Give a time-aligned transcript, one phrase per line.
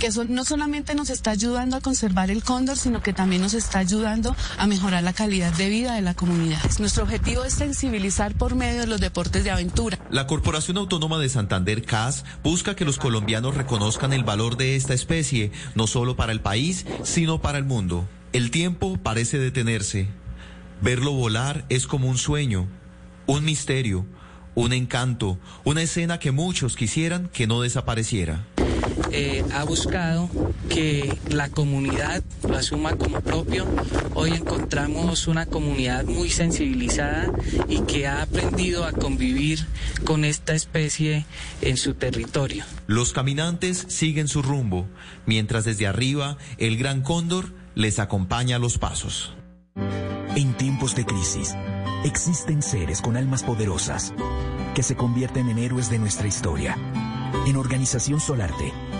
[0.00, 3.52] que eso no solamente nos está ayudando a conservar el cóndor, sino que también nos
[3.52, 6.58] está ayudando a mejorar la calidad de vida de la comunidad.
[6.78, 9.98] Nuestro objetivo es sensibilizar por medio de los deportes de aventura.
[10.10, 14.94] La Corporación Autónoma de Santander CAS busca que los colombianos reconozcan el valor de esta
[14.94, 18.08] especie, no solo para el país, sino para el mundo.
[18.32, 20.08] El tiempo parece detenerse.
[20.80, 22.68] Verlo volar es como un sueño,
[23.26, 24.06] un misterio,
[24.54, 28.46] un encanto, una escena que muchos quisieran que no desapareciera.
[29.12, 30.30] Eh, ha buscado
[30.68, 33.66] que la comunidad lo asuma como propio.
[34.14, 37.30] Hoy encontramos una comunidad muy sensibilizada
[37.68, 39.66] y que ha aprendido a convivir
[40.04, 41.26] con esta especie
[41.60, 42.64] en su territorio.
[42.86, 44.86] Los caminantes siguen su rumbo,
[45.26, 49.34] mientras desde arriba el gran cóndor les acompaña a los pasos.
[50.36, 51.56] En tiempos de crisis,
[52.04, 54.14] existen seres con almas poderosas
[54.74, 56.76] que se convierten en héroes de nuestra historia.
[57.46, 58.72] En Organización Solarte,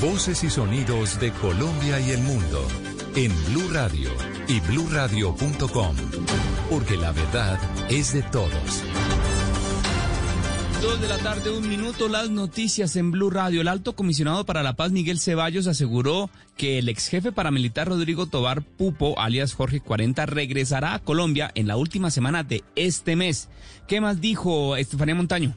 [0.00, 2.68] Voces y sonidos de Colombia y el mundo
[3.14, 4.10] en Blue Radio
[4.46, 5.96] y bluradio.com,
[6.68, 7.58] porque la verdad
[7.88, 8.84] es de todos.
[10.82, 13.62] Dos de la tarde, un minuto, las noticias en Blue Radio.
[13.62, 18.26] El alto comisionado para la paz, Miguel Ceballos, aseguró que el ex jefe paramilitar Rodrigo
[18.26, 23.48] Tobar Pupo, alias Jorge 40, regresará a Colombia en la última semana de este mes.
[23.88, 25.56] ¿Qué más dijo Estefanía Montaño?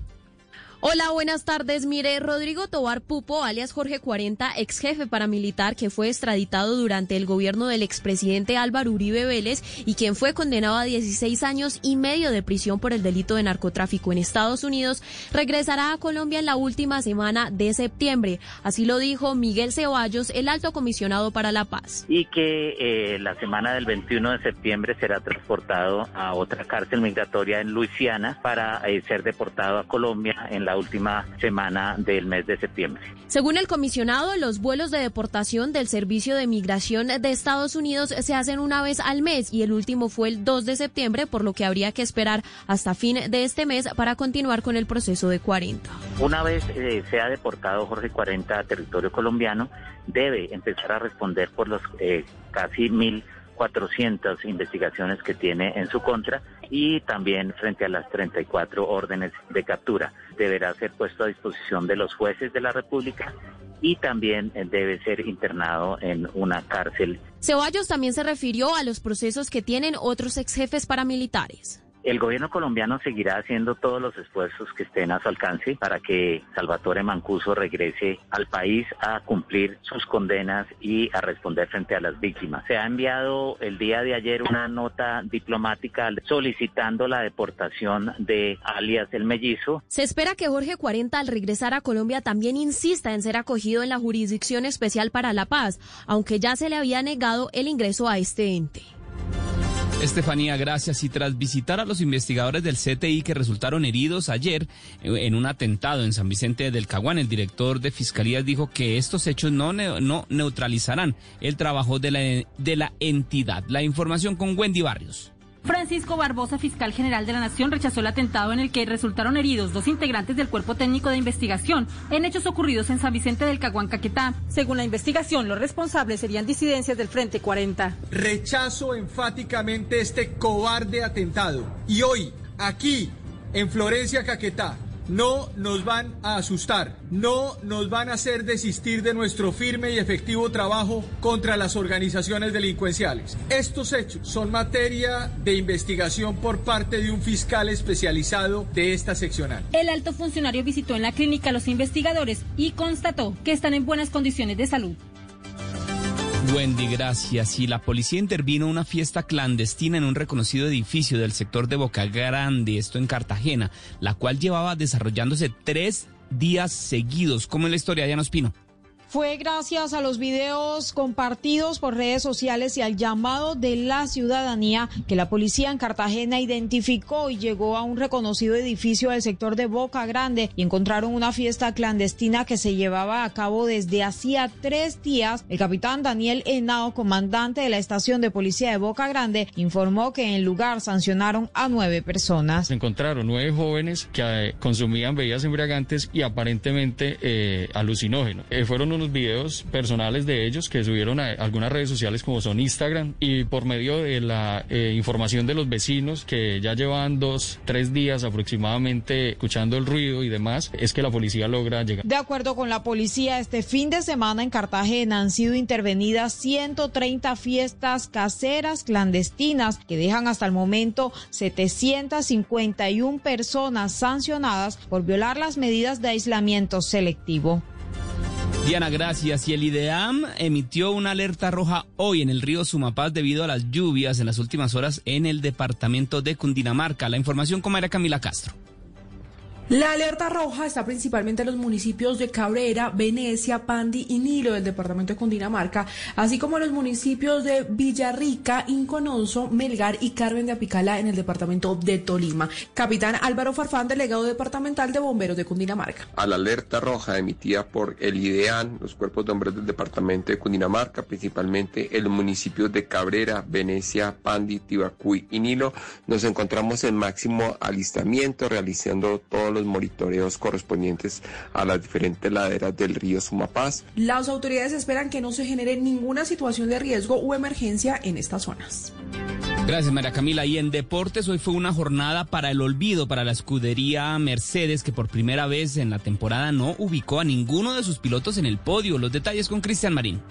[0.82, 1.86] Hola, buenas tardes.
[1.86, 7.26] Mire, Rodrigo Tobar Pupo, alias Jorge 40, ex jefe paramilitar que fue extraditado durante el
[7.26, 12.32] gobierno del expresidente Álvaro Uribe Vélez y quien fue condenado a 16 años y medio
[12.32, 16.56] de prisión por el delito de narcotráfico en Estados Unidos, regresará a Colombia en la
[16.56, 18.40] última semana de septiembre.
[18.64, 22.06] Así lo dijo Miguel Ceballos, el alto comisionado para la paz.
[22.08, 27.60] Y que eh, la semana del 21 de septiembre será transportado a otra cárcel migratoria
[27.60, 32.58] en Luisiana para eh, ser deportado a Colombia en la última semana del mes de
[32.58, 33.02] septiembre.
[33.28, 38.34] Según el comisionado, los vuelos de deportación del Servicio de Migración de Estados Unidos se
[38.34, 41.54] hacen una vez al mes y el último fue el 2 de septiembre, por lo
[41.54, 45.40] que habría que esperar hasta fin de este mes para continuar con el proceso de
[45.40, 45.90] 40.
[46.20, 49.70] Una vez eh, sea deportado Jorge 40 a territorio colombiano,
[50.08, 53.24] debe empezar a responder por los eh, casi mil
[53.60, 59.66] 400 investigaciones que tiene en su contra y también frente a las 34 órdenes de
[59.66, 60.14] captura.
[60.38, 63.34] Deberá ser puesto a disposición de los jueces de la República
[63.82, 67.20] y también eh, debe ser internado en una cárcel.
[67.42, 71.84] Ceballos también se refirió a los procesos que tienen otros ex jefes paramilitares.
[72.04, 76.44] El gobierno colombiano seguirá haciendo todos los esfuerzos que estén a su alcance para que
[76.56, 82.20] Salvatore Mancuso regrese al país a cumplir sus condenas y a responder frente a las
[82.20, 82.64] víctimas.
[82.68, 89.10] Se ha enviado el día de ayer una nota diplomática solicitando la deportación de alias
[89.12, 89.84] el mellizo.
[89.88, 93.90] Se espera que Jorge 40 al regresar a Colombia también insista en ser acogido en
[93.90, 98.18] la Jurisdicción Especial para la Paz, aunque ya se le había negado el ingreso a
[98.18, 98.82] este ente.
[100.02, 101.04] Estefanía, gracias.
[101.04, 104.68] Y tras visitar a los investigadores del CTI que resultaron heridos ayer
[105.04, 109.28] en un atentado en San Vicente del Caguán, el director de Fiscalía dijo que estos
[109.28, 112.20] hechos no, no neutralizarán el trabajo de la,
[112.58, 113.66] de la entidad.
[113.68, 115.34] La información con Wendy Barrios.
[115.64, 119.74] Francisco Barbosa, fiscal general de la Nación, rechazó el atentado en el que resultaron heridos
[119.74, 123.88] dos integrantes del Cuerpo Técnico de Investigación en hechos ocurridos en San Vicente del Caguán,
[123.88, 124.34] Caquetá.
[124.48, 127.96] Según la investigación, los responsables serían disidencias del Frente 40.
[128.12, 131.66] Rechazo enfáticamente este cobarde atentado.
[131.88, 133.10] Y hoy, aquí,
[133.54, 134.78] en Florencia, Caquetá,
[135.10, 139.98] no nos van a asustar, no nos van a hacer desistir de nuestro firme y
[139.98, 143.38] efectivo trabajo contra las organizaciones delincuenciales.
[143.50, 149.64] Estos hechos son materia de investigación por parte de un fiscal especializado de esta seccional.
[149.74, 153.86] El alto funcionario visitó en la clínica a los investigadores y constató que están en
[153.86, 154.96] buenas condiciones de salud.
[156.54, 157.60] Wendy, gracias.
[157.60, 162.06] Y la policía intervino una fiesta clandestina en un reconocido edificio del sector de Boca
[162.06, 167.48] Grande, esto en Cartagena, la cual llevaba desarrollándose tres días seguidos.
[167.48, 168.54] como en la historia de Espino?
[169.10, 174.88] Fue gracias a los videos compartidos por redes sociales y al llamado de la ciudadanía
[175.08, 179.66] que la policía en Cartagena identificó y llegó a un reconocido edificio del sector de
[179.66, 185.02] Boca Grande y encontraron una fiesta clandestina que se llevaba a cabo desde hacía tres
[185.02, 185.44] días.
[185.50, 190.28] El capitán Daniel Henao, comandante de la estación de policía de Boca Grande, informó que
[190.28, 192.68] en el lugar sancionaron a nueve personas.
[192.68, 198.46] Se encontraron nueve jóvenes que eh, consumían bebidas embriagantes y aparentemente eh, alucinógenos.
[198.52, 202.60] Eh, fueron unos videos personales de ellos que subieron a algunas redes sociales como son
[202.60, 207.60] Instagram y por medio de la eh, información de los vecinos que ya llevan dos,
[207.64, 212.06] tres días aproximadamente escuchando el ruido y demás, es que la policía logra llegar.
[212.06, 217.38] De acuerdo con la policía, este fin de semana en Cartagena han sido intervenidas 130
[217.38, 226.02] fiestas caseras clandestinas que dejan hasta el momento 751 personas sancionadas por violar las medidas
[226.02, 227.64] de aislamiento selectivo.
[228.70, 229.48] Diana, gracias.
[229.48, 233.72] Y el IDEAM emitió una alerta roja hoy en el río Sumapaz debido a las
[233.72, 237.10] lluvias en las últimas horas en el departamento de Cundinamarca.
[237.10, 238.54] La información con María Camila Castro.
[239.70, 244.64] La alerta roja está principalmente en los municipios de Cabrera, Venecia, Pandi y Nilo del
[244.64, 245.86] departamento de Cundinamarca,
[246.16, 251.16] así como en los municipios de Villarrica, Incononso, Melgar y Carmen de Apicala en el
[251.16, 252.50] departamento de Tolima.
[252.74, 256.08] Capitán Álvaro Farfán, delegado departamental de bomberos de Cundinamarca.
[256.16, 260.40] A la alerta roja emitida por el IDEAN, los cuerpos de bomberos del departamento de
[260.40, 265.74] Cundinamarca, principalmente en los municipios de Cabrera, Venecia, Pandi, Tibacuy y Nilo,
[266.08, 271.22] nos encontramos en máximo alistamiento realizando todos los monitoreos correspondientes
[271.54, 273.84] a las diferentes laderas del río Sumapaz.
[273.96, 278.44] Las autoridades esperan que no se genere ninguna situación de riesgo o emergencia en estas
[278.44, 278.94] zonas.
[279.68, 280.46] Gracias, María Camila.
[280.46, 284.92] Y en deportes, hoy fue una jornada para el olvido para la escudería Mercedes, que
[284.92, 288.58] por primera vez en la temporada no ubicó a ninguno de sus pilotos en el
[288.58, 288.98] podio.
[288.98, 290.22] Los detalles con Cristian Marín.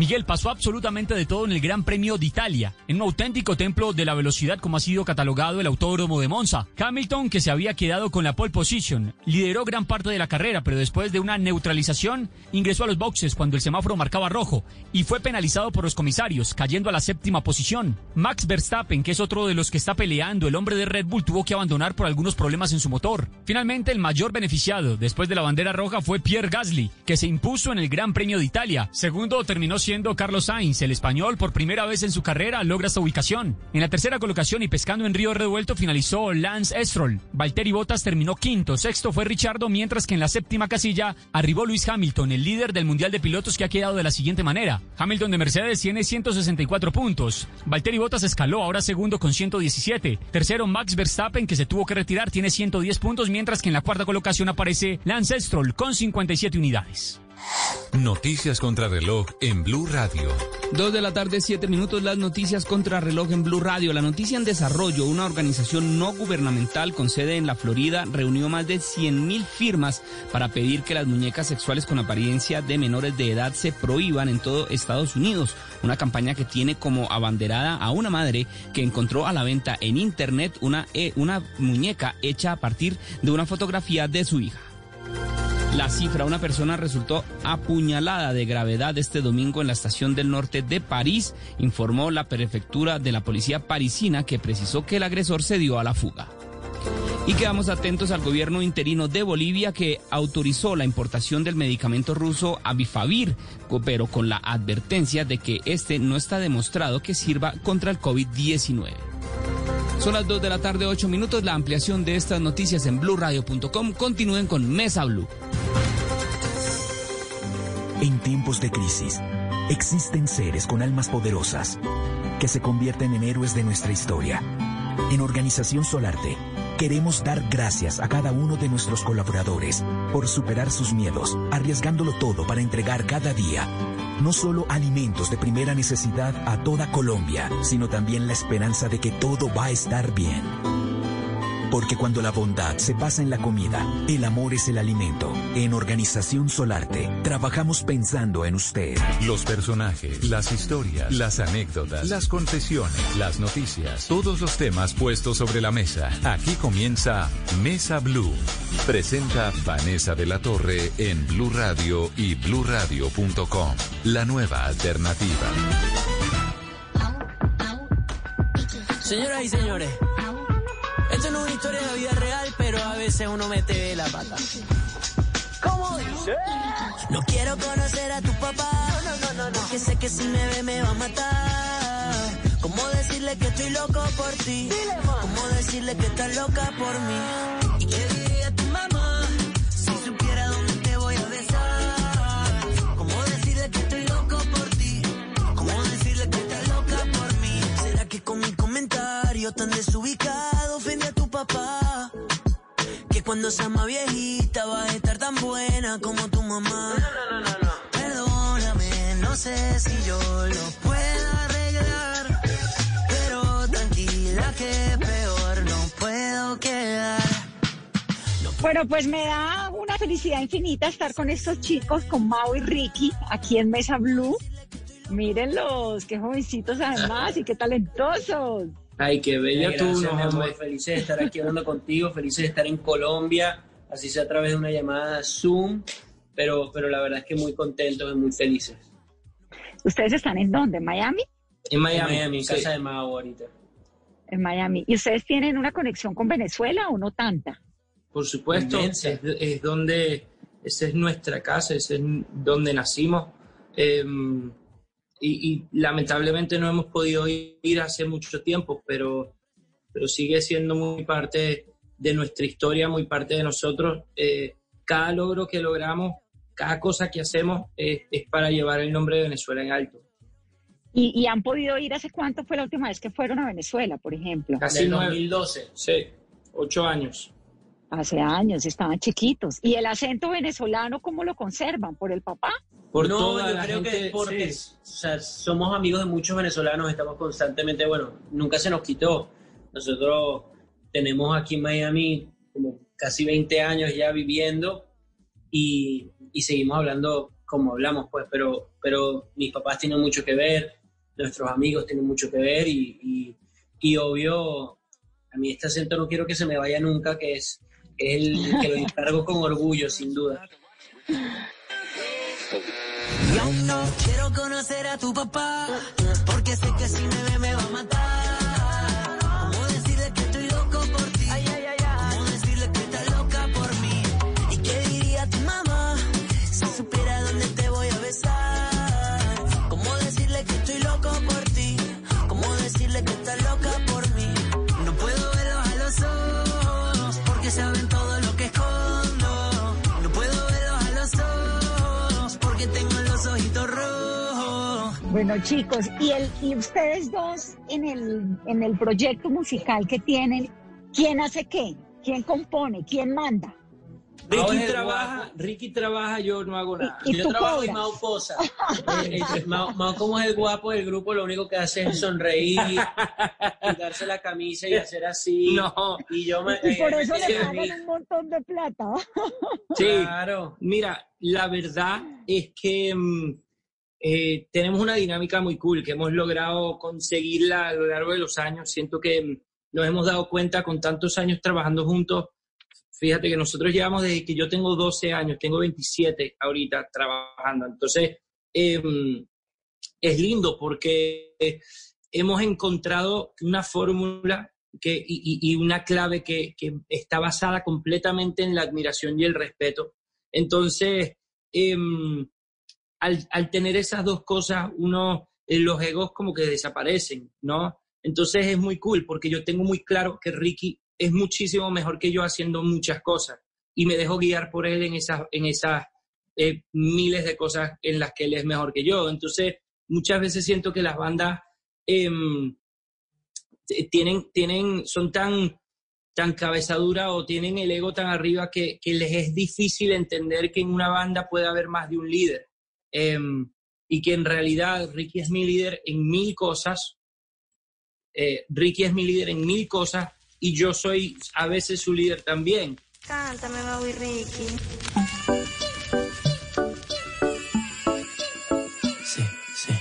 [0.00, 3.92] Miguel pasó absolutamente de todo en el Gran Premio de Italia, en un auténtico templo
[3.92, 6.66] de la velocidad como ha sido catalogado el autódromo de Monza.
[6.78, 10.62] Hamilton, que se había quedado con la pole position, lideró gran parte de la carrera,
[10.62, 15.04] pero después de una neutralización ingresó a los boxes cuando el semáforo marcaba rojo y
[15.04, 17.98] fue penalizado por los comisarios, cayendo a la séptima posición.
[18.14, 21.26] Max Verstappen, que es otro de los que está peleando, el hombre de Red Bull
[21.26, 23.28] tuvo que abandonar por algunos problemas en su motor.
[23.44, 27.70] Finalmente, el mayor beneficiado después de la bandera roja fue Pierre Gasly, que se impuso
[27.70, 28.88] en el Gran Premio de Italia.
[28.92, 33.00] Segundo terminó siendo Carlos Sainz, el español, por primera vez en su carrera logra esta
[33.00, 33.56] ubicación.
[33.72, 37.20] En la tercera colocación y pescando en río revuelto finalizó Lance Stroll.
[37.32, 41.88] Valtteri Bottas terminó quinto, sexto fue Richardo, mientras que en la séptima casilla arribó Luis
[41.88, 44.80] Hamilton, el líder del Mundial de Pilotos que ha quedado de la siguiente manera.
[44.96, 47.48] Hamilton de Mercedes tiene 164 puntos.
[47.66, 50.20] Valtteri Bottas escaló ahora segundo con 117.
[50.30, 53.80] Tercero Max Verstappen que se tuvo que retirar tiene 110 puntos, mientras que en la
[53.80, 57.20] cuarta colocación aparece Lance Stroll con 57 unidades.
[57.92, 60.30] Noticias contra reloj en Blue Radio.
[60.72, 63.92] Dos de la tarde, siete minutos, las noticias contra reloj en Blue Radio.
[63.92, 68.66] La noticia en desarrollo, una organización no gubernamental con sede en la Florida reunió más
[68.66, 70.02] de 100 mil firmas
[70.32, 74.38] para pedir que las muñecas sexuales con apariencia de menores de edad se prohíban en
[74.38, 75.56] todo Estados Unidos.
[75.82, 79.96] Una campaña que tiene como abanderada a una madre que encontró a la venta en
[79.96, 84.60] internet una, eh, una muñeca hecha a partir de una fotografía de su hija.
[85.76, 90.62] La cifra, una persona resultó apuñalada de gravedad este domingo en la estación del norte
[90.62, 95.58] de París, informó la prefectura de la policía parisina que precisó que el agresor se
[95.58, 96.28] dio a la fuga.
[97.26, 102.58] Y quedamos atentos al gobierno interino de Bolivia que autorizó la importación del medicamento ruso
[102.64, 103.36] Abifavir,
[103.84, 108.90] pero con la advertencia de que este no está demostrado que sirva contra el COVID-19.
[110.00, 111.44] Son las 2 de la tarde, 8 minutos.
[111.44, 113.92] La ampliación de estas noticias en blurradio.com.
[113.92, 115.28] Continúen con Mesa Blue.
[118.00, 119.20] En tiempos de crisis,
[119.68, 121.78] existen seres con almas poderosas
[122.38, 124.42] que se convierten en héroes de nuestra historia.
[125.12, 126.34] En Organización Solarte,
[126.80, 129.84] queremos dar gracias a cada uno de nuestros colaboradores
[130.14, 133.68] por superar sus miedos, arriesgándolo todo para entregar cada día
[134.22, 139.10] no solo alimentos de primera necesidad a toda Colombia, sino también la esperanza de que
[139.10, 140.79] todo va a estar bien.
[141.70, 145.32] Porque cuando la bondad se pasa en la comida, el amor es el alimento.
[145.54, 148.96] En Organización Solarte, trabajamos pensando en usted.
[149.24, 155.60] Los personajes, las historias, las anécdotas, las confesiones, las noticias, todos los temas puestos sobre
[155.60, 156.10] la mesa.
[156.24, 157.28] Aquí comienza
[157.62, 158.34] Mesa Blue.
[158.86, 163.74] Presenta Vanessa de la Torre en Blue Radio y bluradio.com.
[164.04, 165.46] La nueva alternativa.
[169.02, 169.90] Señoras y señores.
[171.20, 174.06] Esto no es una historia de la vida real, pero a veces uno mete la
[174.06, 174.36] pata.
[175.62, 176.34] ¿Cómo dice?
[177.10, 178.70] No quiero conocer a tu papá.
[179.04, 179.60] No, no, no, no.
[179.60, 182.14] Porque sé que si me ve me va a matar.
[182.62, 184.70] ¿Cómo decirle que estoy loco por ti?
[184.70, 184.96] Dile.
[185.04, 187.20] ¿Cómo decirle que estás loca por mí?
[187.80, 189.28] ¿Y qué diría tu mamá
[189.68, 192.96] si supiera dónde te voy a besar?
[192.96, 195.02] ¿Cómo decirle que estoy loco por ti?
[195.54, 197.60] ¿Cómo decirle que estás loca por mí?
[197.82, 200.19] ¿Será que con mi comentario tan desubicado
[203.30, 206.94] cuando sea más viejita vas a estar tan buena como tu mamá.
[206.98, 207.72] No, no, no, no.
[207.92, 210.18] Perdóname, no sé si yo
[210.48, 212.40] lo puedo arreglar.
[213.08, 217.22] Pero tranquila que peor no puedo quedar.
[218.60, 223.12] Bueno, pues me da una felicidad infinita estar con estos chicos, con Mau y Ricky,
[223.30, 224.36] aquí en Mesa Blue.
[225.08, 228.70] Mírenlos, qué jovencitos además y qué talentosos.
[229.02, 230.54] Ay, qué bella tú, Gracias, no, mi amor.
[230.54, 234.50] Felices de estar aquí hablando contigo, felices de estar en Colombia, así sea a través
[234.50, 235.82] de una llamada Zoom,
[236.34, 238.76] pero, pero la verdad es que muy contentos y muy felices.
[239.84, 240.76] ¿Ustedes están en dónde?
[240.76, 241.22] ¿En Miami?
[241.70, 242.54] En Miami, En Miami, en sí.
[242.54, 243.44] casa de Mau ahorita.
[244.26, 244.84] En Miami.
[244.86, 247.58] ¿Y ustedes tienen una conexión con Venezuela o no tanta?
[248.12, 250.26] Por supuesto, es, es donde,
[250.62, 252.02] esa es nuestra casa, ese es
[252.34, 253.28] donde nacimos.
[253.74, 254.04] Eh,
[255.20, 259.34] y, y lamentablemente no hemos podido ir hace mucho tiempo, pero,
[259.92, 261.66] pero sigue siendo muy parte
[261.98, 264.04] de nuestra historia, muy parte de nosotros.
[264.16, 266.14] Eh, cada logro que logramos,
[266.54, 269.98] cada cosa que hacemos eh, es para llevar el nombre de Venezuela en alto.
[270.92, 273.96] ¿Y, y han podido ir hace cuánto fue la última vez que fueron a Venezuela,
[273.98, 274.58] por ejemplo?
[274.58, 275.06] Casi Del nueve.
[275.06, 275.68] 2012.
[275.74, 276.06] Sí,
[276.54, 277.32] ocho años.
[277.90, 279.58] Hace años, estaban chiquitos.
[279.62, 281.96] ¿Y el acento venezolano cómo lo conservan?
[281.96, 282.52] ¿Por el papá?
[282.92, 284.74] Por no, toda yo la creo que gente, porque sí.
[284.80, 289.30] o sea, somos amigos de muchos venezolanos, estamos constantemente, bueno, nunca se nos quitó.
[289.72, 290.44] Nosotros
[290.92, 294.86] tenemos aquí en Miami como casi 20 años ya viviendo
[295.50, 300.74] y, y seguimos hablando como hablamos, pues, pero, pero mis papás tienen mucho que ver,
[301.16, 303.36] nuestros amigos tienen mucho que ver y, y,
[303.80, 304.78] y obvio,
[305.32, 307.60] a mí este acento no quiero que se me vaya nunca, que es
[308.00, 310.48] el que lo encargo con orgullo, sin duda.
[313.34, 315.68] Y aún no quiero conocer a tu papá,
[316.26, 317.49] porque sé que si me ve me
[345.30, 350.50] Bueno, chicos, y, el, y ustedes dos en el, en el proyecto musical que tienen,
[350.92, 351.76] ¿quién hace qué?
[352.02, 352.84] ¿Quién compone?
[352.84, 353.54] ¿Quién manda?
[354.28, 355.30] Ricky trabaja.
[355.36, 356.98] Ricky trabaja, yo no hago nada.
[357.04, 358.00] ¿Y Yo tú trabajo y cobras?
[358.00, 358.34] Posa.
[359.04, 362.00] Eh, eh, Mau, Mau, como es el guapo del grupo, lo único que hace es
[362.00, 362.58] sonreír,
[363.62, 365.54] quitarse la camisa y hacer así.
[365.54, 365.96] No.
[366.10, 366.54] Y yo me.
[366.54, 368.94] Y por eh, eso me le pagan un montón de plata.
[369.76, 370.56] Sí, Claro.
[370.58, 373.49] mira, la verdad es que mm,
[374.00, 378.38] eh, tenemos una dinámica muy cool que hemos logrado conseguirla a lo largo de los
[378.38, 378.70] años.
[378.70, 379.40] Siento que mm,
[379.72, 382.26] nos hemos dado cuenta con tantos años trabajando juntos.
[382.98, 387.66] Fíjate que nosotros llevamos desde que yo tengo 12 años, tengo 27 ahorita trabajando.
[387.66, 388.16] Entonces,
[388.54, 389.26] em,
[390.00, 391.34] es lindo porque
[392.12, 398.54] hemos encontrado una fórmula que, y, y- una clave que, que está basada completamente en
[398.54, 399.94] la admiración y el respeto.
[400.32, 401.16] Entonces,
[401.52, 402.26] em,
[403.00, 407.80] al, tener esas dos cosas, uno, eh, los egos como que desaparecen, ¿no?
[408.02, 412.12] Entonces es muy cool porque yo tengo muy claro que Ricky es muchísimo mejor que
[412.12, 413.38] yo haciendo muchas cosas
[413.74, 415.84] y me dejo guiar por él en esas, en esas
[416.36, 419.08] eh, miles de cosas en las que él es mejor que yo.
[419.08, 419.56] Entonces,
[419.88, 421.40] muchas veces siento que las bandas
[421.86, 422.56] em,
[423.90, 425.58] tienen, tienen, son tan,
[426.14, 430.60] tan cabezadura o tienen el ego tan arriba que, que les es difícil entender que
[430.60, 432.49] en una banda puede haber más de un líder.
[432.92, 433.50] Em,
[433.88, 436.96] y que en realidad Ricky es mi líder en mil cosas.
[438.14, 442.22] eh, Ricky es mi líder en mil cosas y yo soy a veces su líder
[442.22, 442.76] también.
[443.06, 444.46] Cántame, Mau y Ricky.
[449.04, 449.22] Sí,
[449.54, 449.72] sí.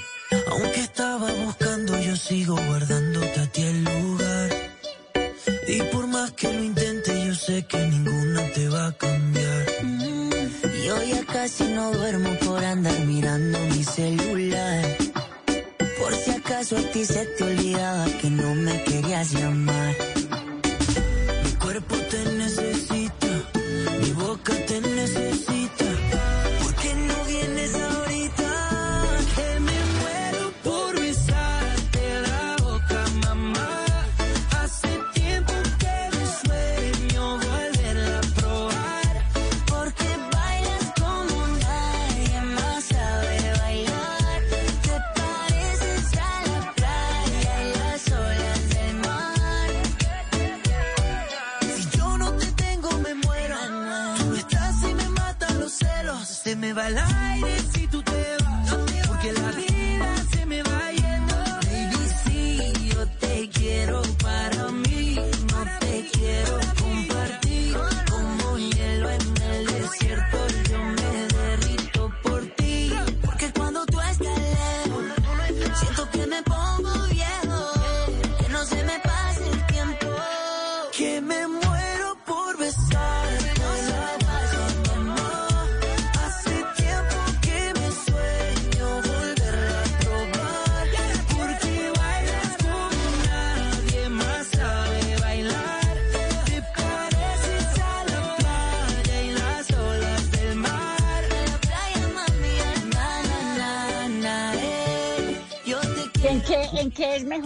[0.47, 4.49] Aunque estaba buscando, yo sigo guardándote a ti el lugar.
[5.67, 9.68] Y por más que lo intente, yo sé que ninguno te va a cambiar.
[11.50, 14.86] Casi no duermo por andar mirando mi celular.
[16.00, 20.18] Por si acaso a ti se te olvidaba que no me querías llamar.
[56.88, 57.18] Me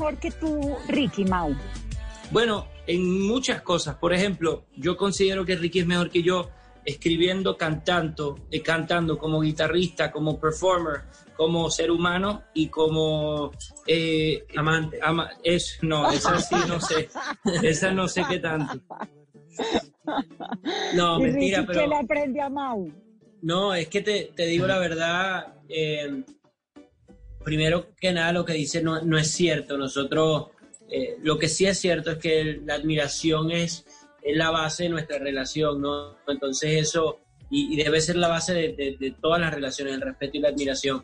[0.04, 1.56] mejor que tú, Ricky Mau?
[2.30, 3.96] Bueno, en muchas cosas.
[3.96, 6.50] Por ejemplo, yo considero que Ricky es mejor que yo
[6.84, 11.04] escribiendo, cantando, eh, cantando como guitarrista, como performer,
[11.38, 13.52] como ser humano y como
[13.88, 15.00] eh, amante.
[15.42, 17.08] es, no, esa sí no sé.
[17.64, 18.82] Esa no sé qué tanto.
[20.96, 21.80] No, ¿Y mentira, Ricky pero...
[21.80, 22.92] qué le aprende a Mau?
[23.42, 26.24] No, es que te, te digo la verdad, eh,
[27.44, 29.78] primero que nada lo que dice no, no es cierto.
[29.78, 30.48] Nosotros,
[30.90, 33.86] eh, lo que sí es cierto es que la admiración es,
[34.22, 36.18] es la base de nuestra relación, ¿no?
[36.28, 37.20] Entonces eso,
[37.50, 40.42] y, y debe ser la base de, de- de todas las relaciones, el respeto y
[40.42, 41.04] la admiración,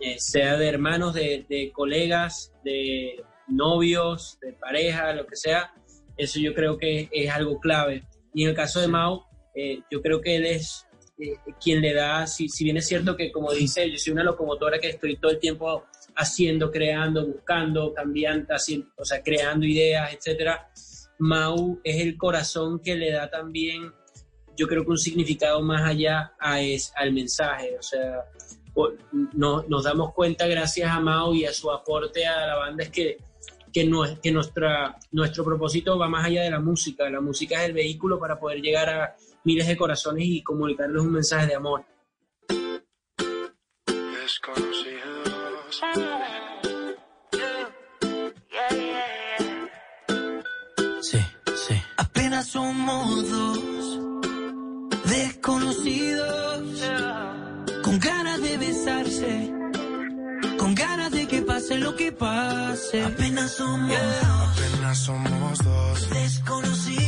[0.00, 5.72] Eh, sea de hermanos, de, de colegas, de novios, de pareja, lo que sea.
[6.16, 8.04] Eso yo creo que es algo clave.
[8.32, 9.24] Y en el caso de Mau,
[9.56, 10.86] eh, yo creo que él es
[11.18, 14.24] eh, quien le da, si, si bien es cierto que como dice, yo soy una
[14.24, 15.84] locomotora que estoy todo el tiempo
[16.16, 20.70] haciendo, creando, buscando, cambiando, haciendo, o sea, creando ideas, etcétera.
[21.18, 23.92] Mau es el corazón que le da también,
[24.56, 28.24] yo creo que un significado más allá a es, al mensaje, o sea,
[29.32, 32.90] no- nos damos cuenta gracias a Mau y a su aporte a la banda es
[32.90, 33.18] que
[33.70, 37.08] que, no, que nuestra, nuestro propósito va más allá de la música.
[37.10, 41.12] La música es el vehículo para poder llegar a miles de corazones y comunicarles un
[41.12, 41.84] mensaje de amor.
[51.00, 51.18] Sí,
[51.66, 51.74] sí.
[51.96, 53.58] Apenas somos dos
[55.04, 56.82] desconocidos
[57.82, 59.52] con ganas de besarse,
[60.58, 63.02] con ganas de que pase lo que pase.
[63.02, 66.10] Apenas somos dos, Apenas somos dos.
[66.10, 67.07] desconocidos,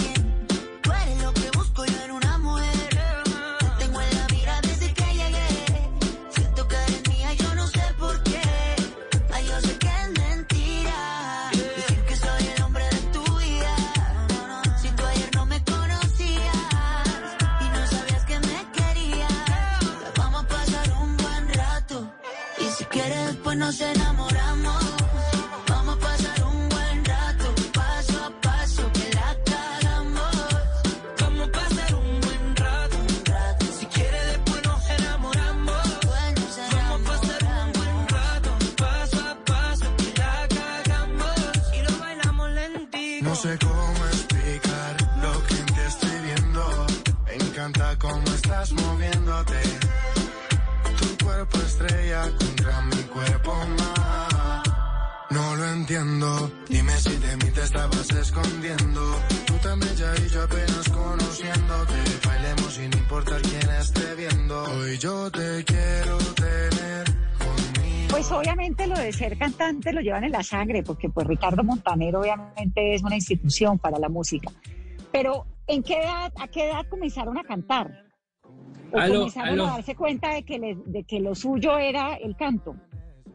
[55.95, 56.51] Entiendo.
[56.69, 59.01] Dime si de mí te estabas escondiendo.
[59.45, 61.93] Tú tan bella y yo apenas conociéndote.
[62.27, 64.63] Bailemos sin importar quién esté viendo.
[64.63, 67.05] Hoy yo te quiero tener
[67.37, 68.07] conmigo.
[68.09, 72.15] Pues obviamente lo de ser cantante lo llevan en la sangre, porque pues Ricardo Montaner
[72.15, 74.49] obviamente es una institución para la música.
[75.11, 78.05] Pero ¿en qué edad, a qué edad comenzaron a cantar?
[78.93, 82.75] ¿O comenzaron a darse cuenta de que, le- de que lo suyo era el canto?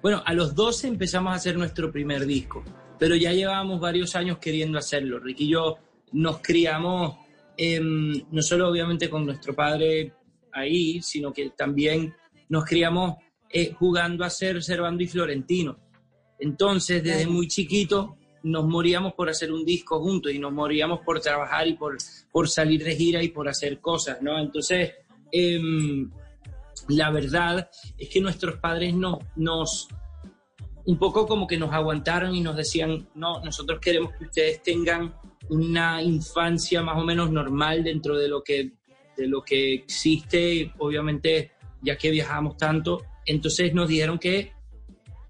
[0.02, 2.62] Bueno, a los 12 empezamos a hacer nuestro primer disco,
[2.98, 5.18] pero ya llevábamos varios años queriendo hacerlo.
[5.18, 5.78] Ricky y yo
[6.12, 7.16] nos criamos
[7.56, 10.12] em, no solo obviamente con nuestro padre
[10.52, 12.14] ahí, sino que también
[12.48, 13.16] nos criamos
[13.50, 15.78] eh, jugando a ser Servando y Florentino.
[16.38, 21.20] Entonces, desde muy chiquito nos moríamos por hacer un disco juntos y nos moríamos por
[21.20, 21.96] trabajar y por,
[22.30, 24.38] por salir de gira y por hacer cosas, ¿no?
[24.38, 24.92] Entonces,
[25.32, 26.10] em,
[26.88, 27.68] la verdad
[27.98, 29.88] es que nuestros padres no, nos,
[30.84, 35.14] un poco como que nos aguantaron y nos decían, no, nosotros queremos que ustedes tengan
[35.48, 38.72] una infancia más o menos normal dentro de lo que,
[39.16, 44.52] de lo que existe, obviamente ya que viajamos tanto, entonces nos dijeron que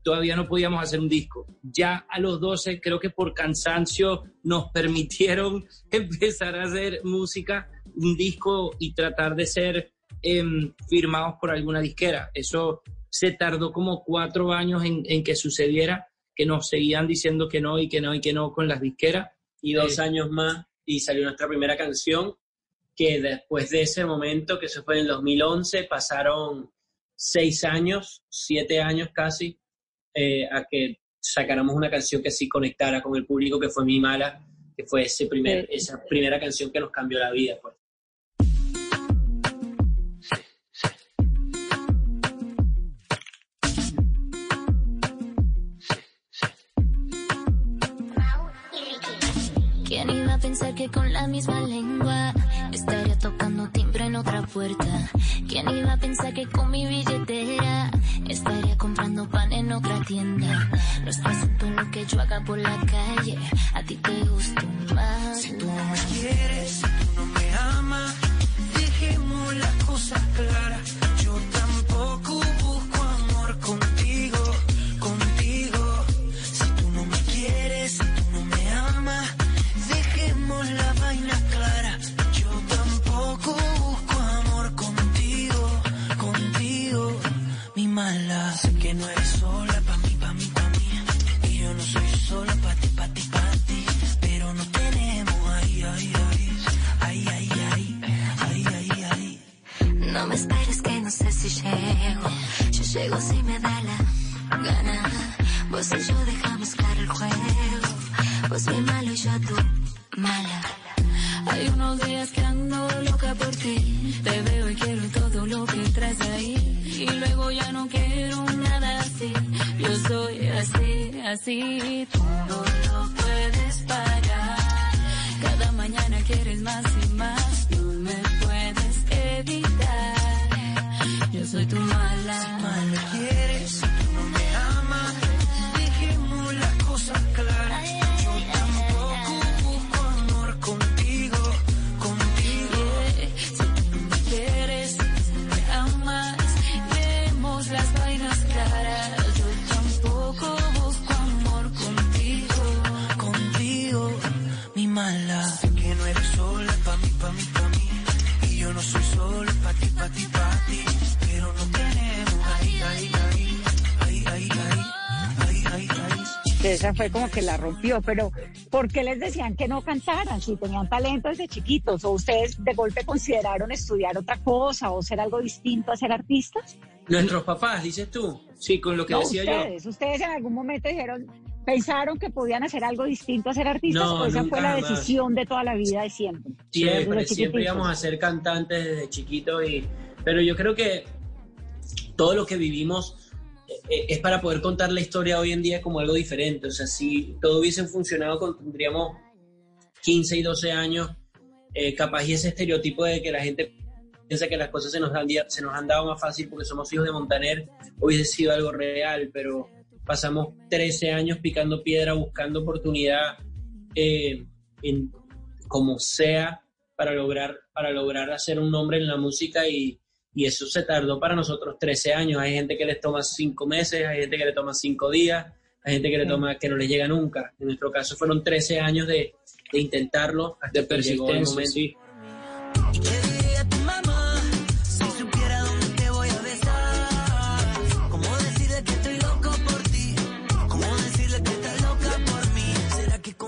[0.02, 1.46] todavía no podíamos hacer un disco.
[1.62, 8.16] Ya a los 12, creo que por cansancio nos permitieron empezar a hacer música, un
[8.16, 9.95] disco y tratar de ser
[10.26, 12.30] em, firmados por alguna disquera.
[12.34, 17.60] Eso se tardó como cuatro años en, en, que sucediera, que nos seguían diciendo que
[17.60, 19.30] no y que no y que no con las disqueras.
[19.62, 22.34] Y dos eh, años más y salió nuestra primera canción,
[22.94, 26.72] que después de ese momento, que se fue en el 2011, pasaron
[27.14, 29.58] seis años, siete años casi,
[30.14, 34.00] eh, a que sacáramos una canción que sí conectara con el público, que fue Mi
[34.00, 34.44] Mala,
[34.76, 37.58] que fue ese primer, esa primera canción que nos cambió la vida.
[37.60, 37.74] Pues.
[50.36, 52.34] A pensar que con la misma lengua
[52.70, 55.10] estaría tocando timbre en otra puerta?
[55.48, 57.90] ¿Quién iba a pensar que con mi billetera
[58.28, 60.68] estaría comprando pan en otra tienda?
[61.02, 61.20] No es
[61.76, 63.38] lo que yo haga por la calle,
[63.72, 64.62] a ti te gusta
[64.94, 65.40] más.
[65.40, 68.14] Si tú no me quieres, si tú no me amas,
[68.74, 70.95] dejemos las cosas claras.
[166.96, 168.32] Fue como que la rompió, pero
[168.70, 172.04] ¿por qué les decían que no cantaran si tenían talento desde chiquitos?
[172.04, 176.78] ¿O ustedes de golpe consideraron estudiar otra cosa o ser algo distinto a ser artistas?
[177.08, 178.40] Nuestros papás, dices tú.
[178.58, 181.26] Sí, con lo que No, decía ustedes, ustedes en algún momento dijeron,
[181.64, 185.34] pensaron que podían hacer algo distinto a ser artistas No, o esa fue la decisión
[185.34, 186.52] de toda la vida de siempre.
[186.72, 186.88] yo.
[186.88, 189.86] Siempre, siempre íbamos a ser cantantes desde chiquito y...
[190.24, 191.04] Pero yo creo que
[192.16, 193.25] todo lo que vivimos
[193.88, 196.68] es para poder contar la historia hoy en día como algo diferente.
[196.68, 199.16] O sea, si todo hubiese funcionado, tendríamos
[200.02, 201.10] 15 y 12 años,
[201.74, 203.74] eh, capaz y ese estereotipo de que la gente
[204.28, 206.92] piensa que las cosas se nos, han, se nos han dado más fácil porque somos
[206.92, 207.68] hijos de Montaner,
[208.00, 209.68] hubiese sido algo real, pero
[210.04, 213.38] pasamos 13 años picando piedra, buscando oportunidad
[213.94, 214.46] eh,
[214.82, 215.12] en,
[215.68, 216.62] como sea
[216.96, 220.00] para lograr, para lograr hacer un nombre en la música y,
[220.36, 222.42] y eso se tardó para nosotros 13 años.
[222.42, 225.46] Hay gente que les toma 5 meses, hay gente que le toma 5 días,
[225.82, 227.54] hay gente que le toma que no les llega nunca.
[227.58, 229.34] En nuestro caso fueron 13 años de,
[229.72, 231.70] de intentarlo hasta De que llegó el momento.
[231.70, 231.96] sí.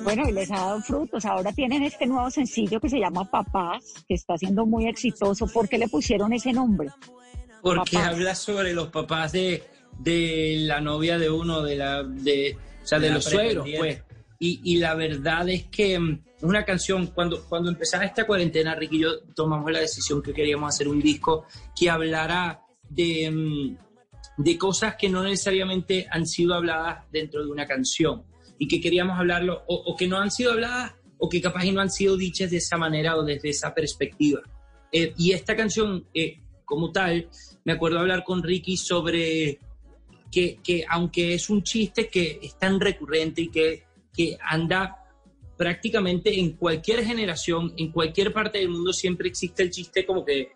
[0.08, 1.26] Bueno, y les ha dado frutos.
[1.26, 5.46] Ahora tienen este nuevo sencillo que se llama Papás, que está siendo muy exitoso.
[5.46, 6.88] ¿Por qué le pusieron ese nombre?
[7.60, 8.14] Porque Papás.
[8.14, 9.64] habla sobre los papás de,
[9.98, 13.68] de la novia de uno, de la, de, o sea, de, De la los suegros,
[13.76, 14.02] pues.
[14.38, 18.96] Y, y la verdad es que mm, una canción, cuando, cuando empezara esta cuarentena, Ricky
[18.96, 21.44] y yo tomamos la decisión que queríamos hacer un disco
[21.78, 23.76] que hablara de, mm,
[24.38, 28.24] de cosas que no necesariamente han sido habladas dentro de una canción
[28.58, 31.72] y que queríamos hablarlo o, o que no han sido habladas o que capaz y
[31.72, 34.40] no han sido dichas de esa manera o desde esa perspectiva.
[34.92, 37.28] Eh, y esta canción eh, como tal,
[37.64, 39.58] me acuerdo hablar con Ricky sobre
[40.30, 45.04] que, que aunque es un chiste que es tan recurrente y que, que anda
[45.56, 50.52] prácticamente en cualquier generación, en cualquier parte del mundo, siempre existe el chiste como que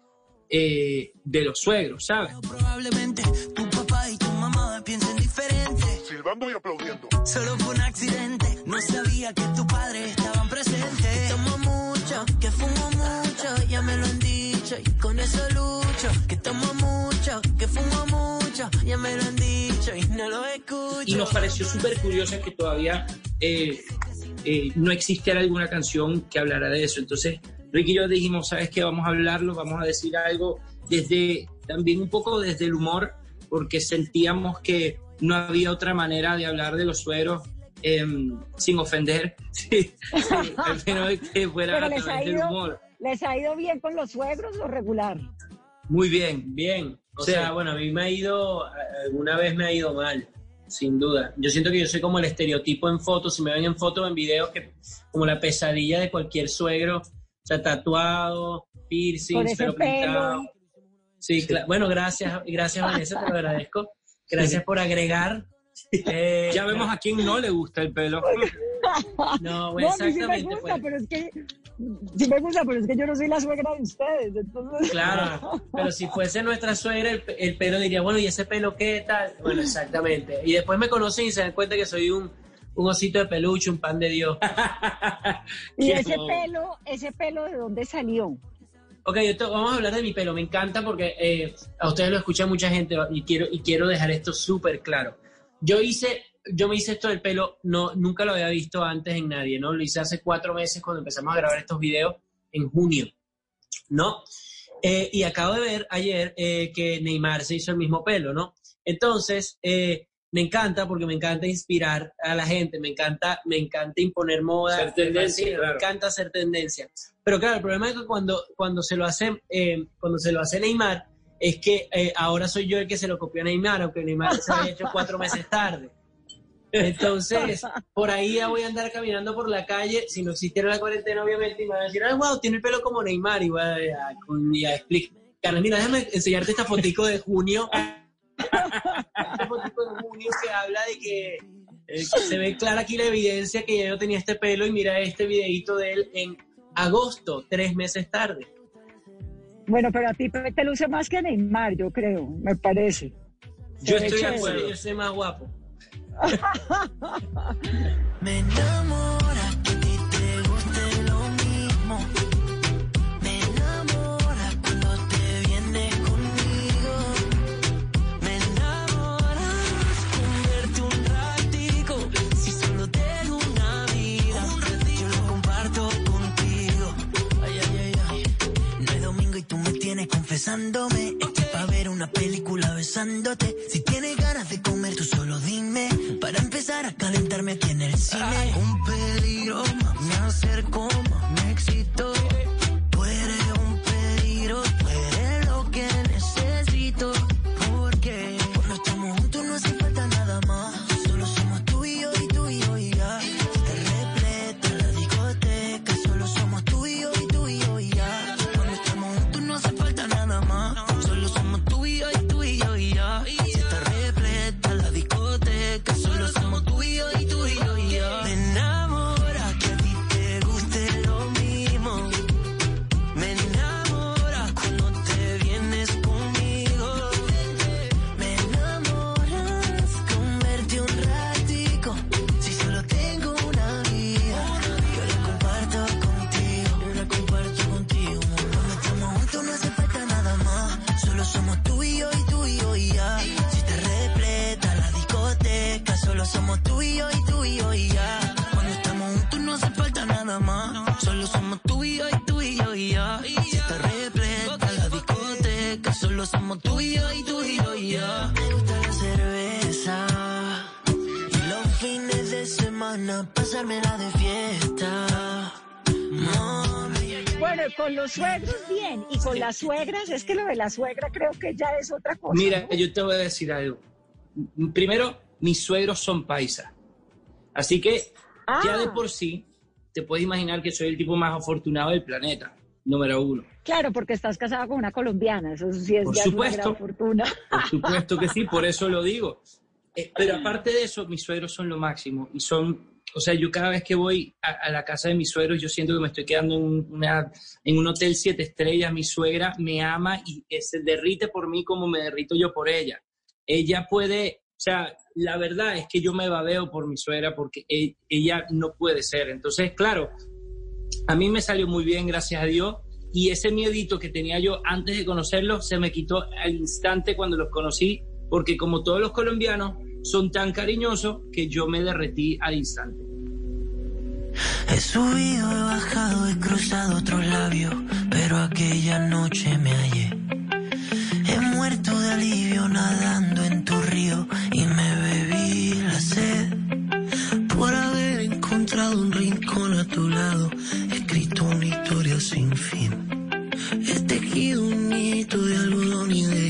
[0.49, 2.35] eh, de los suegros, ¿sabes?
[2.49, 5.83] Probablemente tu papá y tu mamá piensen diferente.
[6.07, 6.91] Silbando y aplaudiendo.
[7.24, 8.46] Solo fue un accidente.
[8.66, 11.28] No sabía que tus padres estaban presentes.
[11.28, 16.08] Tomo mucho, que fumo mucho, ya me lo han dicho y con eso lucho.
[16.26, 21.04] Que tomo mucho, que fumo mucho, ya me lo han dicho y no lo escucho.
[21.06, 23.06] Y nos pareció súper curioso que todavía
[23.38, 23.80] eh,
[24.44, 26.98] eh, no existiera alguna canción que hablara de eso.
[26.98, 27.38] Entonces,
[27.72, 28.82] Ricky y yo dijimos, ¿sabes qué?
[28.82, 30.58] Vamos a hablarlo, vamos a decir algo
[30.88, 33.14] desde, también un poco desde el humor,
[33.48, 37.42] porque sentíamos que no había otra manera de hablar de los sueros
[37.82, 42.80] em, sin ofender, sí, sí, al menos que fuera Pero a les ha, ido, humor.
[43.00, 45.18] ¿les ha ido bien con los suegros o regular?
[45.88, 46.98] Muy bien, bien.
[47.16, 47.32] O Sí.
[47.32, 48.64] sea, bueno, a mí me ha ido,
[49.04, 50.26] alguna vez me ha ido mal,
[50.68, 51.35] sin duda.
[51.37, 54.06] Yo siento que yo soy como el estereotipo en fotos, si me ven en fotos,
[54.08, 54.72] en videos, que
[55.11, 57.02] como la pesadilla de cualquier suegro, o
[57.46, 60.40] sea, tatuado, piercings, ese pelo pintado.
[60.40, 60.52] pelo.
[61.18, 63.90] Sí, cla- bueno, gracias, gracias Vanessa, te lo agradezco.
[64.33, 65.45] Gracias por agregar.
[65.92, 68.23] Eh, Ya vemos a quién no le gusta el pelo.
[69.40, 70.55] No, No, a mí sí me exactamente.
[70.55, 70.83] gusta, pues.
[70.83, 71.31] pero es que
[72.18, 74.90] sí me gusta, pero es que yo no soy la suegra de ustedes, entonces.
[74.90, 79.05] Claro, pero si fuese nuestra suegra, el, el pelo diría, bueno, ¿y ese pelo qué
[79.07, 79.35] tal?
[79.40, 80.40] Bueno, exactamente.
[80.45, 82.31] Y después me conocen y se dan cuenta que soy un,
[82.75, 84.37] un osito de peluche, un pan de Dios.
[85.79, 88.37] Y ese pelo, ese pelo de dónde salió.
[89.05, 90.33] Ok, vamos a hablar de mi pelo.
[90.33, 94.11] Me encanta porque eh, a ustedes lo escucha mucha gente y quiero, y quiero dejar
[94.12, 95.19] esto súper claro.
[95.61, 99.29] Yo hice, yo me hice esto del pelo, no, nunca lo había visto antes en
[99.29, 99.73] nadie, ¿no?
[99.73, 102.17] Lo hice hace cuatro meses cuando empezamos a grabar estos videos
[102.53, 103.07] en junio,
[103.88, 104.23] ¿no?
[104.83, 108.55] Eh, y acabo de ver ayer eh, que Neymar se hizo el mismo pelo, ¿no?
[108.85, 114.01] Entonces, eh, me encanta porque me encanta inspirar a la gente, me encanta, me encanta
[114.01, 115.75] imponer moda, Ser tendencia, me claro.
[115.77, 116.88] encanta hacer tendencia.
[117.23, 120.40] Pero claro, el problema es que cuando, cuando se lo hace, eh, cuando se lo
[120.40, 121.07] hace Neymar,
[121.38, 124.35] es que eh, ahora soy yo el que se lo copió a Neymar, aunque Neymar
[124.40, 125.90] se había hecho cuatro meses tarde.
[126.75, 130.81] Entonces, por ahí ya voy a andar caminando por la calle, si no existiera la
[130.81, 133.51] cuarentena, obviamente, y me van a decir, ay, wow, tiene el pelo como Neymar, y
[133.51, 134.14] voy a, a-
[134.55, 137.68] y a explicar, mira, déjame enseñarte esta fotico de junio,
[140.00, 141.38] junio que habla de que, eh,
[141.87, 144.98] que se ve clara aquí la evidencia que ya yo tenía este pelo, y mira
[145.00, 146.37] este videito de él en
[146.74, 148.46] agosto, tres meses tarde.
[149.66, 153.12] Bueno, pero a ti te luce más que Neymar, yo creo, me parece.
[153.81, 155.48] Yo Se estoy de acuerdo, yo soy más guapo.
[158.20, 159.52] Me enamora
[180.03, 181.17] tienes confesándome.
[181.21, 183.55] Estoy pa' ver una película besándote.
[183.69, 185.88] Si tienes ganas de comer, tú solo dime.
[186.21, 188.55] Para empezar a calentarme aquí en el cine.
[188.57, 188.82] Un
[268.03, 271.55] los suegros bien, y con las suegras, es que lo de la suegra creo que
[271.55, 272.35] ya es otra cosa.
[272.35, 272.77] Mira, ¿no?
[272.77, 273.79] yo te voy a decir algo.
[274.73, 276.67] Primero, mis suegros son paisas.
[277.55, 278.12] Así que
[278.65, 279.45] ya de por sí
[279.93, 282.55] te puedes imaginar que soy el tipo más afortunado del planeta.
[282.85, 283.45] número uno.
[283.62, 286.55] Claro, porque estás casado con una colombiana, eso sí es Por ya supuesto.
[286.57, 287.25] una gran fortuna.
[287.49, 289.43] Por supuesto que sí, por eso lo digo.
[289.95, 293.51] Eh, pero aparte de eso, mis suegros son lo máximo y son, o sea, yo
[293.51, 296.25] cada vez que voy a, la casa de mis suegros, yo siento que me estoy
[296.25, 297.31] quedando en, un- una,
[297.64, 298.92] en un hotel siete estrellas.
[298.92, 302.68] Mi suegra me ama y eh, se derrite por mí como me derrito yo por
[302.68, 303.03] ella.
[303.46, 307.64] Ella puede, o sea, la verdad es que yo me babeo por mi suegra porque
[307.68, 309.29] e- ella no puede ser.
[309.31, 310.11] Entonces, claro,
[311.09, 312.77] a mí me salió muy bien, gracias a Dios.
[313.12, 317.37] Y ese miedito que tenía yo antes de conocerlos se me quitó al instante cuando
[317.37, 322.55] los conocí, porque como todos los colombianos son tan cariñosos que yo me derretí al
[322.55, 323.03] instante.
[324.69, 327.75] He subido, he bajado, he cruzado otros labios,
[328.11, 330.11] pero aquella noche me hallé.
[331.29, 336.57] He muerto de alivio nadando en tu río y me bebí la sed.
[337.57, 340.51] Por haber encontrado un rincón a tu lado,
[340.91, 342.91] he escrito una historia sin fin.
[343.73, 346.41] He tejido un nidito de algodón y de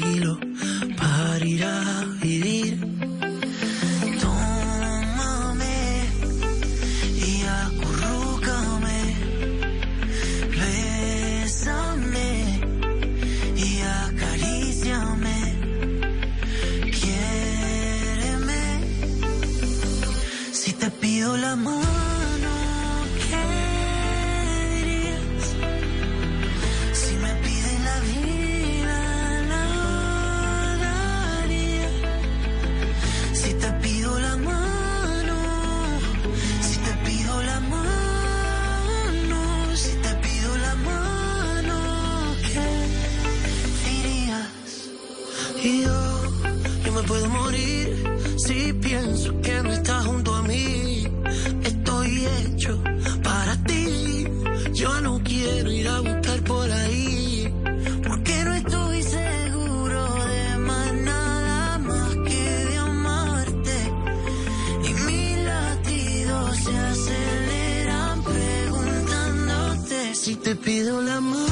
[70.53, 71.47] te pido la mano.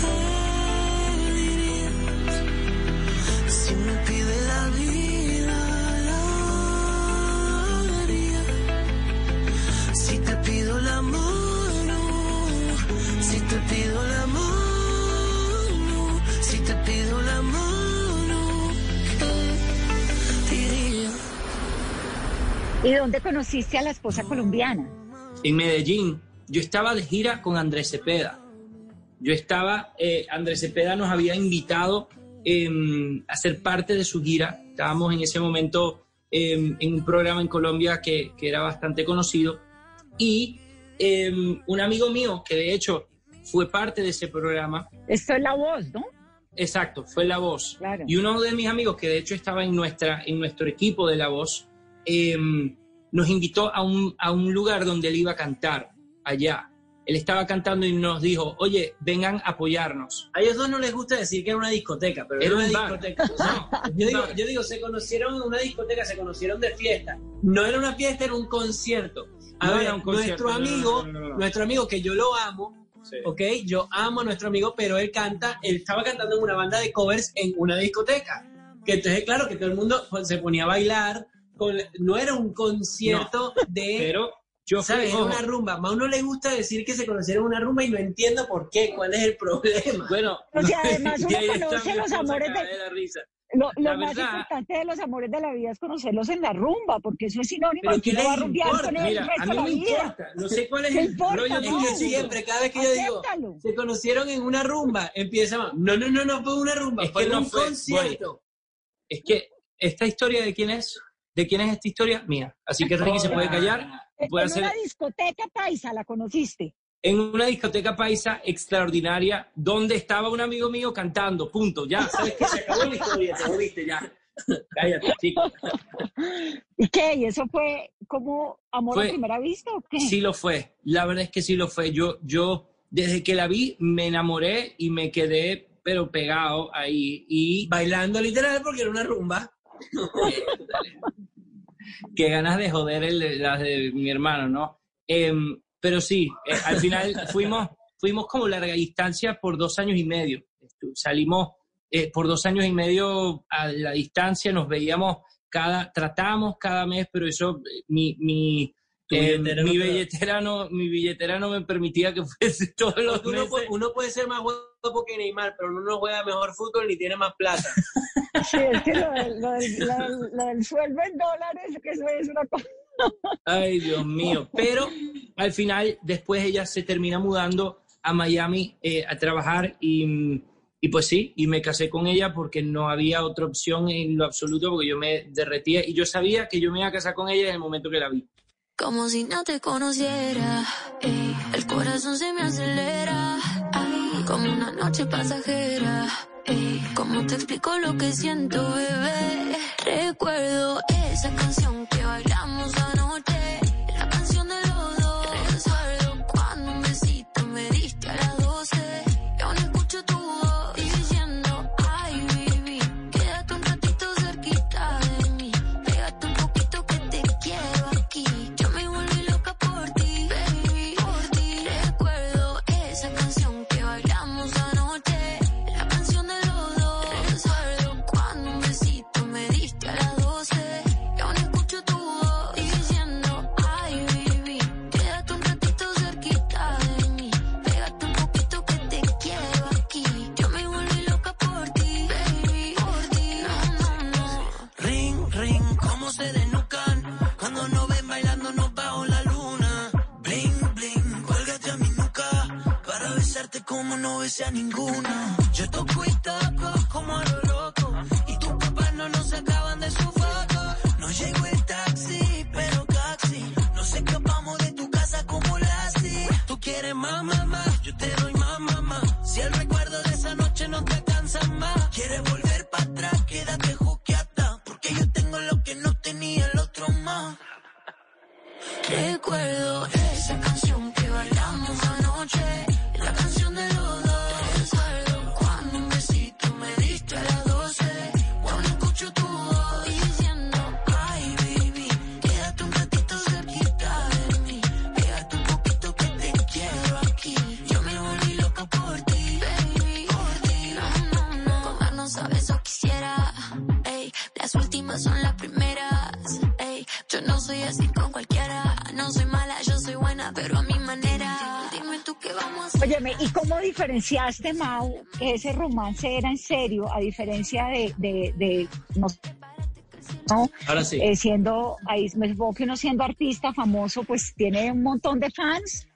[0.00, 1.92] ¿qué dirías?
[3.46, 5.58] Si me pide la vida,
[6.08, 6.22] la
[7.92, 8.42] daría.
[9.92, 11.98] Si te pido la mano,
[13.20, 18.70] si te pido la mano, si te pido la mano,
[20.48, 21.20] ¿qué dirías?
[22.82, 24.88] ¿Y dónde conociste a la esposa colombiana?
[25.44, 26.20] En Medellín,
[26.52, 28.38] yo estaba de gira con Andrés Cepeda.
[29.20, 32.10] Yo estaba, eh, Andrés Cepeda nos había invitado
[32.44, 34.62] em, a ser parte de su gira.
[34.68, 39.60] Estábamos en ese momento em, en un programa en Colombia que, que era bastante conocido.
[40.18, 40.60] Y
[40.98, 43.08] em, un amigo mío, que de hecho
[43.44, 46.04] fue parte de ese programa, Esto es la voz, ¿no?
[46.54, 47.76] Exacto, fue La Voz.
[47.78, 48.04] Claro.
[48.06, 51.16] Y uno de mis amigos, que de hecho estaba en, nuestra, en nuestro equipo de
[51.16, 51.66] La Voz,
[53.10, 55.91] nos invitó a un, a un lugar donde él iba a cantar,
[56.24, 56.68] allá.
[57.04, 60.30] Él estaba cantando y nos dijo, oye, vengan a apoyarnos.
[60.34, 62.70] A ellos dos no les gusta decir que era una discoteca, pero Era era, un
[62.70, 63.00] una bar.
[63.00, 63.24] discoteca.
[63.38, 67.18] No, yo, digo, yo digo, se conocieron en una discoteca, se conocieron de fiesta.
[67.42, 69.26] No era una fiesta, era un concierto.
[69.58, 72.88] A No ver, era un concierto, nuestro amigo, no, nuestro amigo que yo lo amo,
[73.24, 73.40] ¿ok?
[73.64, 76.92] Yo amo a nuestro amigo, pero él canta, él estaba cantando en una banda de
[76.92, 78.48] covers en una discoteca.
[78.86, 81.26] Que entonces, claro, que todo el mundo se ponía a bailar.
[81.56, 83.96] Con, no era un concierto de...
[83.98, 84.30] Pero
[84.66, 85.14] yo fui- ¿Sabes?
[85.14, 85.26] Ojo.
[85.26, 85.72] una rumba.
[85.74, 88.68] A uno le gusta decir que se conocieron en una rumba y no entiendo por
[88.70, 90.06] qué, cuál es el problema.
[90.08, 92.78] Bueno, O sea, además uno conoce los amores de...
[92.78, 93.20] la risa.
[93.54, 96.40] Lo, lo La más verdad- importante de los amores de la vida es conocerlos en
[96.40, 99.04] la rumba, porque eso es sinónimo de que ¿qué uno va a rumbear con el
[99.04, 99.90] Mira, resto a de mí la me vida.
[99.90, 100.26] importa.
[100.36, 101.58] No sé cuál es ¿Qué el importa, rollo.
[101.58, 101.78] Es no?
[101.80, 103.56] que siempre, cada vez que yo digo, Acéptalo.
[103.60, 107.24] se conocieron en una rumba, empieza, no, no, no, no fue una rumba, Es fue
[107.24, 108.42] que no un fue, concierto.
[109.06, 110.98] Es que esta historia de quién es,
[111.34, 112.56] de quién es esta historia, mía.
[112.64, 113.86] Así que Ricky se puede callar,
[114.30, 116.74] En hacer una discoteca paisa la conociste.
[117.04, 122.44] en una discoteca paisa extraordinaria donde estaba un amigo mío cantando, punto, ya, sabes que
[122.46, 124.12] se acabó la historia, te jodiste ya.
[124.70, 125.42] Cállate, chico.
[126.78, 127.14] ¿Y qué?
[127.16, 129.98] ¿Y eso fue como amor Fue- a primera vista o qué?
[130.00, 131.92] Sí lo fue, la verdad es que sí lo fue.
[131.92, 137.66] Yo, yo desde que la vi me enamoré y me quedé pero pegado ahí y
[137.68, 139.52] Bailando literal porque era una rumba.
[142.14, 144.80] Qué ganas de joder el, las de mi hermano, ¿no?
[145.06, 147.68] Em, pero sí, eh, al final fuimos,
[147.98, 150.44] fuimos como larga distancia por dos años y medio.
[150.94, 151.50] Salimos
[151.90, 155.18] eh, por dos años y medio a la distancia, nos veíamos
[155.50, 158.74] cada, tratábamos cada mes, pero eso, eh, mi,
[159.16, 163.20] Eh, billetera mi no billetera no, mi billetera no me permitía que fuese todos los
[163.24, 163.48] uno, meses.
[163.50, 166.96] puede, uno puede ser más guapo que Neymar, pero uno no juega mejor fútbol ni
[166.96, 167.68] tiene más plata.
[168.50, 171.90] Sí, es que lo del, lo del- lo del- lo del sueldo en dólares, que
[171.90, 172.64] eso es una cosa.
[173.44, 174.48] Ay, Dios mío.
[174.54, 174.88] Pero
[175.36, 180.42] al final, después ella se termina mudando a Miami eh, a trabajar y,
[180.80, 184.24] y pues sí, y me casé con ella porque no había otra opción en lo
[184.24, 187.28] absoluto porque yo me derretía y yo sabía que yo me iba a casar con
[187.28, 188.26] ella en el momento que la vi.
[188.82, 190.64] Como si no te conociera,
[191.00, 193.38] ey, el corazón se me acelera,
[193.72, 196.08] ay, como una noche pasajera,
[196.44, 199.56] ey, ¿cómo te explico lo que siento, bebé?
[199.84, 200.80] Recuerdo
[201.12, 203.31] esa canción que bailamos anoche,
[254.32, 255.36] como no besé a ninguna.
[255.52, 256.14] Yo toco y
[313.76, 319.06] diferenciaste, Mau, que ese romance era en serio, a diferencia de, de, de no,
[320.28, 321.00] no, Ahora sí.
[321.00, 325.30] eh, siendo, ahí me supongo que uno siendo artista famoso, pues tiene un montón de
[325.30, 325.88] fans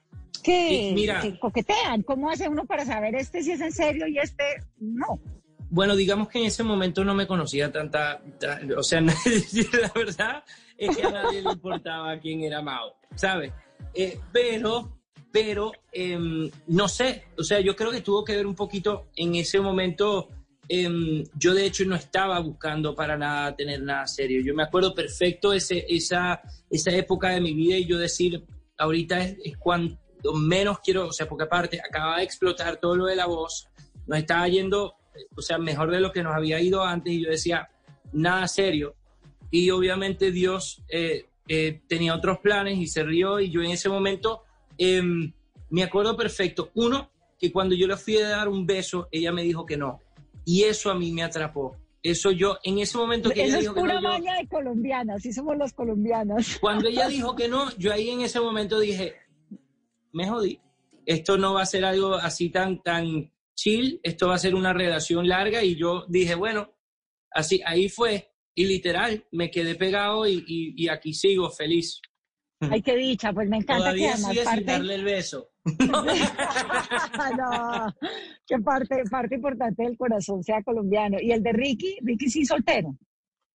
[0.43, 1.21] que, mira.
[1.21, 2.01] que coquetean.
[2.01, 4.43] ¿Cómo hace uno para saber este si es en serio y este
[4.79, 5.19] no?
[5.69, 9.13] Bueno, digamos que en ese momento no me conocía tanta, ta- o sea, la
[9.93, 10.43] verdad
[10.77, 13.51] es que a nadie le importaba quién era Mao, ¿sabes?
[13.93, 14.96] Eh, pero,
[15.31, 19.35] pero, em, no sé, o sea, yo creo que tuvo que ver un poquito en
[19.35, 20.29] ese momento.
[20.69, 24.41] em, yo de hecho no estaba buscando para nada tener nada serio.
[24.43, 28.43] Yo me acuerdo perfecto ese, esa, esa época de mi vida y yo decir,
[28.77, 29.97] ahorita es, es cuando
[30.35, 33.67] menos quiero, o sea, porque aparte acaba de explotar todo lo de la voz,
[34.07, 34.95] nos estaba yendo,
[35.35, 37.69] o sea, mejor de lo que nos había ido antes y yo decía,
[38.11, 38.95] nada serio.
[39.51, 43.89] Y obviamente Dios eh, eh, tenía otros planes y se rió y yo en ese
[43.89, 44.43] momento
[44.77, 45.31] em,
[45.69, 49.43] me acuerdo perfecto, uno, que cuando yo le fui a dar un beso, ella me
[49.43, 49.99] dijo que no.
[50.45, 51.75] Y eso a mí me atrapó.
[52.01, 54.37] Eso yo, en ese momento que Eso ella es dijo que pura no, yo- maña
[54.37, 56.57] de colombianas, sí somos los colombianos.
[56.61, 59.15] cuando ella dijo que no, yo ahí en ese momento dije,
[60.13, 60.59] me jodí.
[61.05, 64.73] Esto no va a ser algo así tan, tan chill, esto va a ser una
[64.73, 66.73] relación larga y yo dije, bueno,
[67.31, 68.31] así, ahí fue.
[68.55, 72.01] Y literal, me quedé pegado y, y- y aquí sigo feliz.
[72.59, 74.71] Ay, qué dicha, pues me encanta que Todavía además sigue sin parte...
[74.71, 75.49] darle el beso.
[77.37, 77.95] no,
[78.47, 81.17] que parte, parte importante del corazón sea colombiano.
[81.21, 82.97] Y el de Ricky, Ricky sí soltero.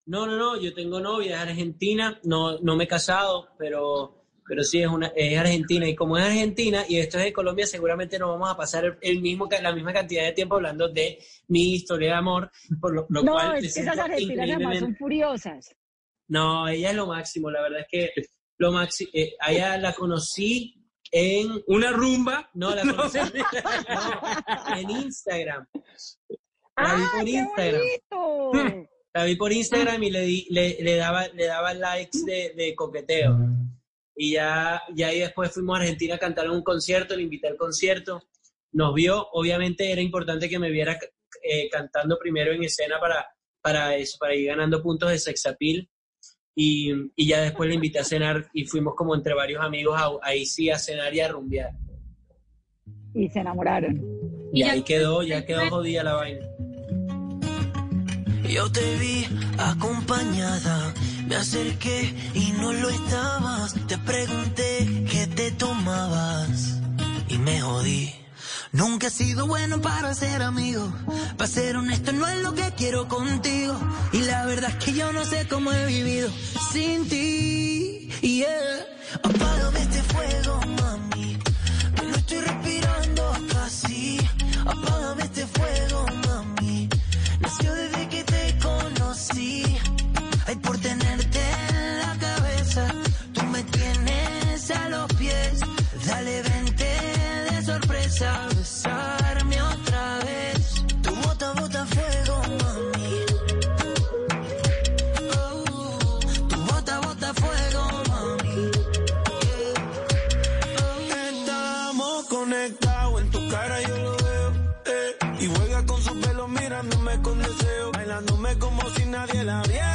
[0.06, 4.64] No, no, no, yo tengo novia, es argentina, no, no me he casado, pero, pero
[4.64, 5.88] sí es, una, es argentina.
[5.88, 8.98] Y como es argentina y esto es de Colombia, seguramente nos vamos a pasar el,
[9.02, 13.06] el mismo, la misma cantidad de tiempo hablando de mi historia de amor, por lo,
[13.10, 15.76] lo no, cual es te que esas argentinas además son furiosas.
[16.28, 18.10] No, ella es lo máximo, la verdad es que
[18.62, 19.10] lo máximo,
[19.40, 20.76] a ella la conocí
[21.12, 22.50] en una rumba.
[22.54, 23.18] No, la conocí
[23.90, 25.66] no, en Instagram.
[26.78, 27.82] La vi ¡Ah, por qué Instagram.
[28.12, 28.90] bonito!
[29.14, 32.74] La vi por Instagram y le, di, le, le daba, le daba likes de, de
[32.74, 33.38] coqueteo.
[34.16, 37.50] Y ya, ya ahí después fuimos a Argentina a cantar en un concierto, le invité
[37.50, 38.24] al concierto.
[38.72, 40.98] Nos vio, obviamente era importante que me viera
[41.44, 43.28] eh, cantando primero en escena para,
[43.62, 45.90] para eso, para ir ganando puntos de sex appeal.
[46.56, 50.12] Y, y ya después le invité a cenar y fuimos como entre varios amigos a-
[50.28, 51.72] ahí sí a cenar y a rumbear.
[53.14, 54.02] Y se enamoraron.
[54.54, 56.46] Y ahí quedó, ya quedó jodida la vaina.
[58.50, 59.26] Yo te vi
[59.58, 60.94] acompañada,
[61.26, 63.74] me acerqué y no lo estabas.
[63.88, 66.82] Te pregunté qué te tomabas
[67.30, 68.10] y me jodí.
[68.74, 70.94] Nunca he sido bueno para ser amigo.
[71.38, 73.78] Para ser honesto, no es lo que quiero contigo.
[74.14, 76.30] Y la verdad es que yo no sé cómo he vivido
[76.72, 78.10] sin ti.
[78.22, 78.86] Yeah.
[79.24, 81.38] Apágame este fuego, mami.
[82.08, 84.18] No estoy respirando casi.
[84.66, 86.90] Apágame este fuego, mami.
[87.42, 89.66] Nació desde que te conocí.
[90.48, 92.88] Ay, por tenerte en la cabeza.
[93.34, 95.60] Tú me tienes a los pies.
[96.06, 96.90] Dale, vente
[97.50, 98.51] de sorpresa.
[98.84, 100.74] Besarme otra vez.
[101.04, 103.26] Tu bota, bota fuego, mami.
[105.38, 106.20] Oh,
[106.50, 108.72] tu bota, bota fuego, mami.
[111.30, 114.52] Estamos conectados, en tu cara yo lo veo.
[114.86, 115.18] eh.
[115.42, 117.92] Y juega con su pelo mirándome con deseo.
[117.92, 119.91] Bailándome como si nadie la viera.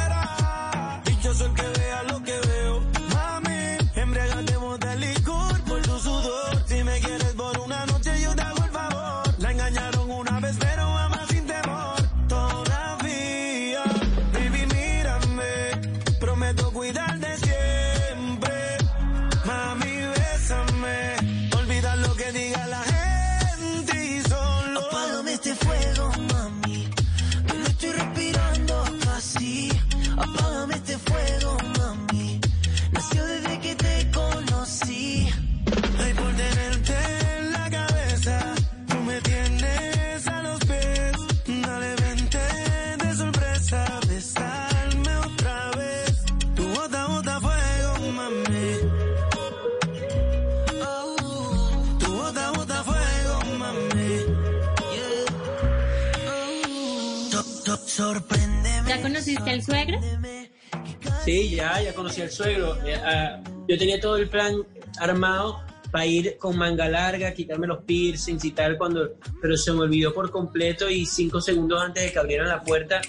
[62.37, 62.75] Suegro.
[62.85, 64.55] Eh, ah, yo tenía todo el plan
[64.99, 65.61] armado
[65.91, 69.11] para ir con manga larga, quitarme los piercings y tal, cuando,
[69.41, 73.01] pero se me olvidó por completo y cinco segundos antes de que abrieran la puerta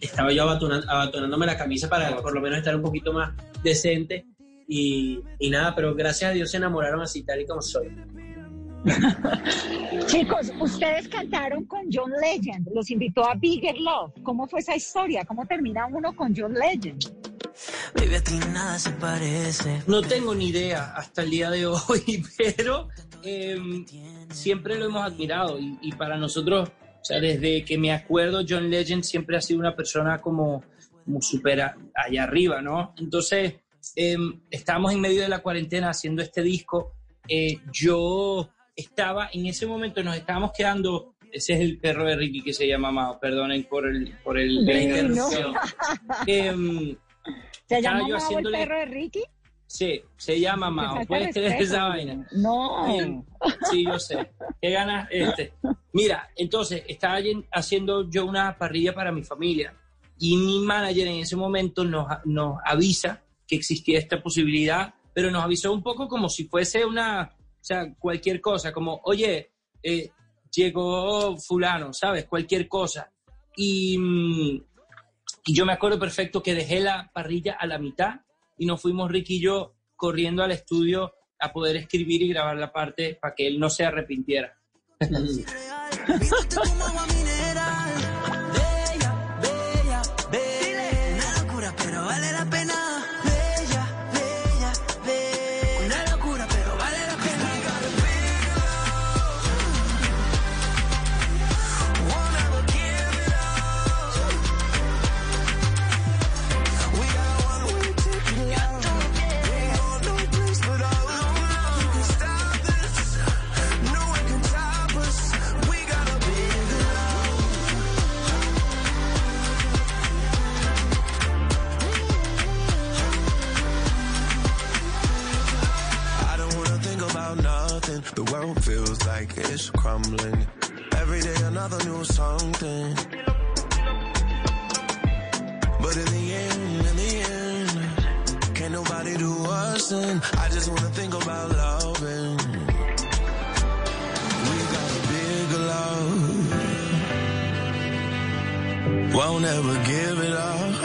[0.00, 4.24] estaba yo abatona- abatonándome la camisa para por lo menos estar un poquito más decente
[4.66, 7.88] y, y nada, pero gracias a Dios se enamoraron así tal y como soy.
[10.06, 14.12] Chicos, ustedes cantaron con John Legend, los invitó a Bigger Love.
[14.22, 15.24] ¿Cómo fue esa historia?
[15.26, 17.29] ¿Cómo termina uno con John Legend?
[17.94, 19.82] Baby, a ti nada se parece.
[19.86, 22.24] No tengo ni idea hasta el día de hoy,
[22.56, 22.88] pero
[23.22, 23.84] em,
[24.30, 28.70] siempre lo hemos admirado y, y para nosotros, o sea, desde que me acuerdo, John
[28.70, 30.62] Legend siempre ha sido una persona como,
[31.04, 31.62] como súper
[31.94, 32.94] allá arriba, ¿no?
[32.98, 33.54] Entonces,
[33.96, 36.94] em, estábamos en medio de la cuarentena haciendo este disco.
[37.28, 42.42] Eh, yo estaba, en ese momento nos estábamos quedando, ese es el perro de Ricky
[42.42, 45.54] que se llama Mao, perdonen por, el, por el, la interrupción.
[46.26, 46.96] Em,
[47.76, 49.22] ¿Se llama Mao el haciéndole- perro de Ricky?
[49.66, 51.06] Sí, se llama Mao.
[51.06, 52.26] ¿Puedes creer esa vaina?
[52.32, 53.24] No.
[53.70, 54.32] Sí, yo sé.
[54.60, 55.52] ¿Qué ganas este?
[55.92, 57.18] Mira, entonces estaba
[57.52, 59.72] haciendo yo una parrilla para mi familia
[60.18, 65.44] y mi manager en ese momento nos, nos avisa que existía esta posibilidad, pero nos
[65.44, 69.52] avisó un poco como si fuese una, o sea, cualquier cosa, como, oye,
[69.82, 70.10] eh,
[70.52, 72.26] llegó fulano, ¿sabes?
[72.26, 73.10] Cualquier cosa.
[73.56, 74.62] Y, mm,
[75.44, 78.20] y yo me acuerdo perfecto que dejé la parrilla a la mitad
[78.58, 82.72] y nos fuimos Ricky y yo corriendo al estudio a poder escribir y grabar la
[82.72, 84.56] parte para que él no se arrepintiera.
[128.32, 130.46] World feels like it's crumbling.
[130.96, 132.94] Every day another new something.
[135.80, 137.70] But in the end, in the end,
[138.54, 140.20] can't nobody do us in.
[140.38, 142.36] I just wanna think about loving.
[144.46, 146.50] We got a big love.
[149.14, 150.82] Won't ever give it up.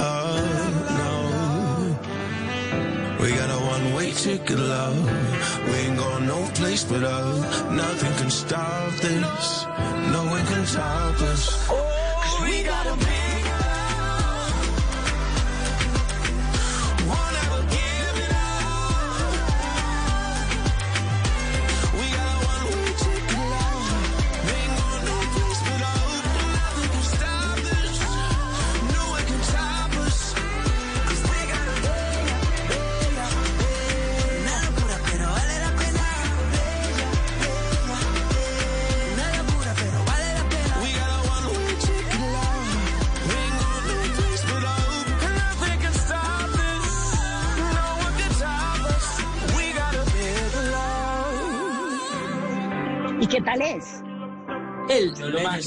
[0.99, 1.13] No.
[3.21, 5.34] We got a one-way ticket, love.
[5.78, 7.71] Ain't going no place but up.
[7.71, 9.65] Nothing can stop this.
[10.13, 12.05] No one can stop us.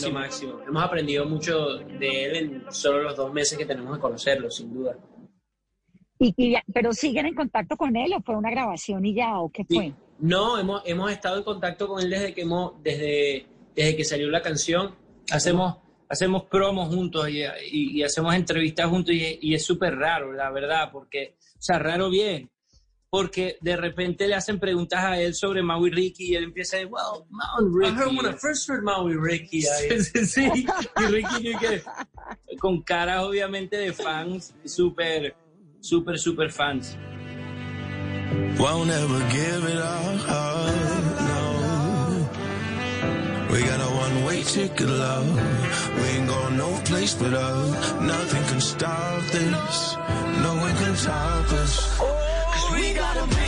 [0.06, 0.12] Máximo.
[0.12, 0.20] lo
[0.58, 0.60] máximo.
[0.68, 4.72] Hemos aprendido mucho de él en solo los dos meses que tenemos de conocerlo, sin
[4.72, 4.96] duda.
[6.18, 9.38] Y, y ya- ¿Pero siguen en contacto con él o fue una grabación y ya
[9.38, 9.92] o qué fue?
[10.18, 14.28] No, hemos, hemos estado en contacto con él desde que hemos, desde, desde que salió
[14.28, 14.94] la canción.
[15.30, 15.76] Hacemos,
[16.08, 20.50] hacemos promos juntos y, y- y hacemos entrevistas juntos y, y es súper raro, la
[20.50, 22.50] verdad, porque, o sea, raro bien,
[23.10, 26.76] porque de repente le hacen preguntas a él sobre Mau y Ricky y él empieza
[26.76, 27.90] a decir, well, Mau and Ricky.
[27.90, 29.62] I heard when I first heard Mau y Ricky.
[29.62, 30.66] Sí, sí, sí.
[30.96, 31.54] Y Ricky
[32.60, 35.34] con caras obviamente de fans, súper,
[35.80, 36.96] súper, súper fans.
[38.58, 40.28] Won't ever give it up,
[41.28, 42.28] no.
[43.50, 45.26] We got a one-way ticket, love.
[45.96, 48.02] We ain't going no place but up.
[48.02, 49.96] Nothing can stop this.
[50.42, 52.27] No one can stop us.
[52.98, 53.47] Cause we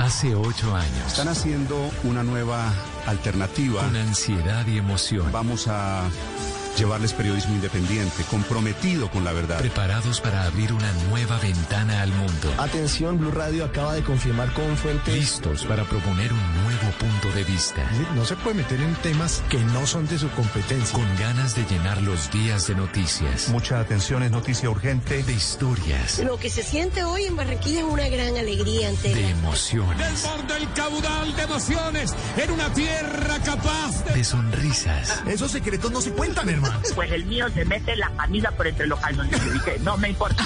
[0.00, 1.08] Hace ocho años.
[1.08, 2.72] Están haciendo una nueva
[3.06, 3.82] alternativa.
[3.82, 5.30] Con ansiedad y emoción.
[5.30, 6.08] Vamos a
[6.76, 9.58] llevarles periodismo independiente, comprometido con la verdad.
[9.58, 12.52] Preparados para abrir una nueva ventana al mundo.
[12.58, 15.14] Atención, Blue Radio acaba de confirmar con fuentes.
[15.14, 17.82] Listos para proponer un nuevo punto de vista.
[18.14, 20.92] No se puede meter en temas que no son de su competencia.
[20.92, 23.48] Con ganas de llenar los días de noticias.
[23.48, 25.22] Mucha atención, es noticia urgente.
[25.22, 26.18] De historias.
[26.20, 30.10] Lo que se siente hoy en Barranquilla es una gran alegría ante De emociones.
[30.10, 35.22] Desborda el caudal de emociones en una tierra capaz De sonrisas.
[35.26, 36.80] Esos secretos no se cuentan, hermano.
[36.94, 39.56] Pues el mío se mete la camisa por entre los calzoncillos.
[39.56, 40.44] Y que no me importa.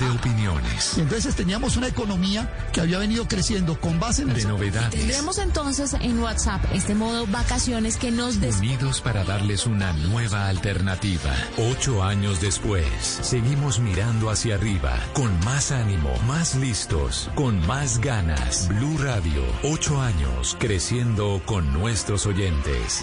[0.00, 0.98] De opiniones.
[0.98, 4.48] Y entonces teníamos una economía que había venido creciendo con base en De eso.
[4.48, 4.90] novedades.
[4.90, 10.48] Tendremos entonces en WhatsApp este modo vacaciones que nos des Unidos para darles una nueva
[10.48, 11.34] alternativa.
[11.56, 12.86] Ocho años después,
[13.22, 18.68] seguimos mirando hacia arriba, con más ánimo, más listos, con más ganas.
[18.68, 23.02] Blue Radio, ocho años, creciendo con nuestros oyentes.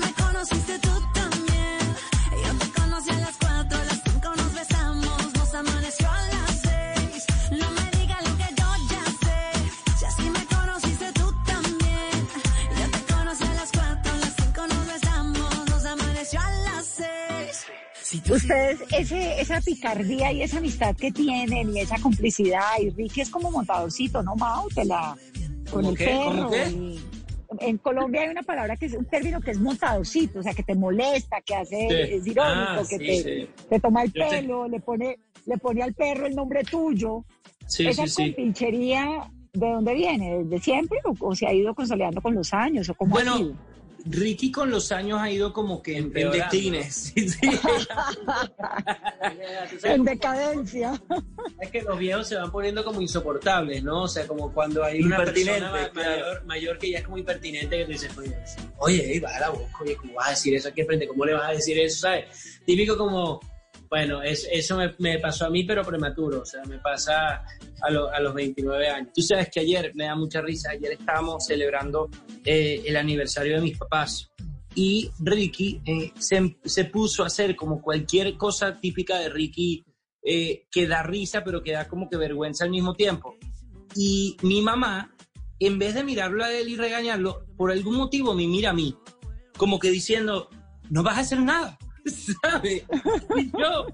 [18.31, 23.29] Ustedes, ese, esa picardía y esa amistad que tienen y esa complicidad, y Ricky es
[23.29, 24.67] como montadorcito, ¿no, Mau?
[24.69, 25.15] Te la,
[25.71, 26.05] con el qué?
[26.05, 26.23] perro.
[26.25, 26.69] ¿Cómo qué?
[26.69, 26.99] y-
[27.59, 30.63] en Colombia hay una palabra que es un término que es montadorcito, o sea, que
[30.63, 31.95] te molesta, que hace, Sí.
[32.15, 33.49] es irónico, Ah, que sí, te, sí.
[33.69, 37.25] te toma el Yo te- pelo, le pone, le pone al perro el nombre tuyo.
[37.67, 40.43] Sí, Esa compinchería, ¿de dónde viene?
[40.45, 42.87] ¿Desde siempre o, o se ha ido consolidando con los años?
[42.89, 43.53] ¿O cómo ha sido?
[44.05, 47.13] Ricky con los años ha ido como que en, en declines.
[47.15, 47.39] Sí, sí.
[49.83, 50.99] En decadencia.
[51.59, 54.03] Es que los viejos se van poniendo como insoportables, ¿no?
[54.03, 56.15] O sea, como cuando hay una Impertinente, persona claro.
[56.15, 58.35] mayor, mayor que ya es como impertinente que tú dices, oye,
[58.77, 61.07] oye, va a la boca, oye, ¿cómo vas a decir eso aquí frente?
[61.07, 62.59] ¿Cómo le vas a decir eso, sabes?
[62.65, 63.39] Típico como,
[63.91, 67.43] bueno, es- eso me, pasó a mí, pero prematuro, o sea, me pasa
[67.81, 69.09] a los 29 años.
[69.13, 70.71] Tú sabes que ayer me da mucha risa.
[70.71, 72.09] Ayer estábamos celebrando
[72.45, 74.31] eh, el aniversario de mis papás
[74.75, 79.83] y Ricky eh, se, se puso a hacer como cualquier cosa típica de Ricky
[80.23, 83.35] eh, que da risa, pero que da como que vergüenza al mismo tiempo.
[83.93, 85.13] Y mi mamá,
[85.59, 88.95] en vez de mirarlo a él y regañarlo, por algún motivo me mira a mí,
[89.57, 90.49] como que diciendo,
[90.89, 92.83] no vas a hacer nada, ¿sabes?
[93.37, 93.87] Y yo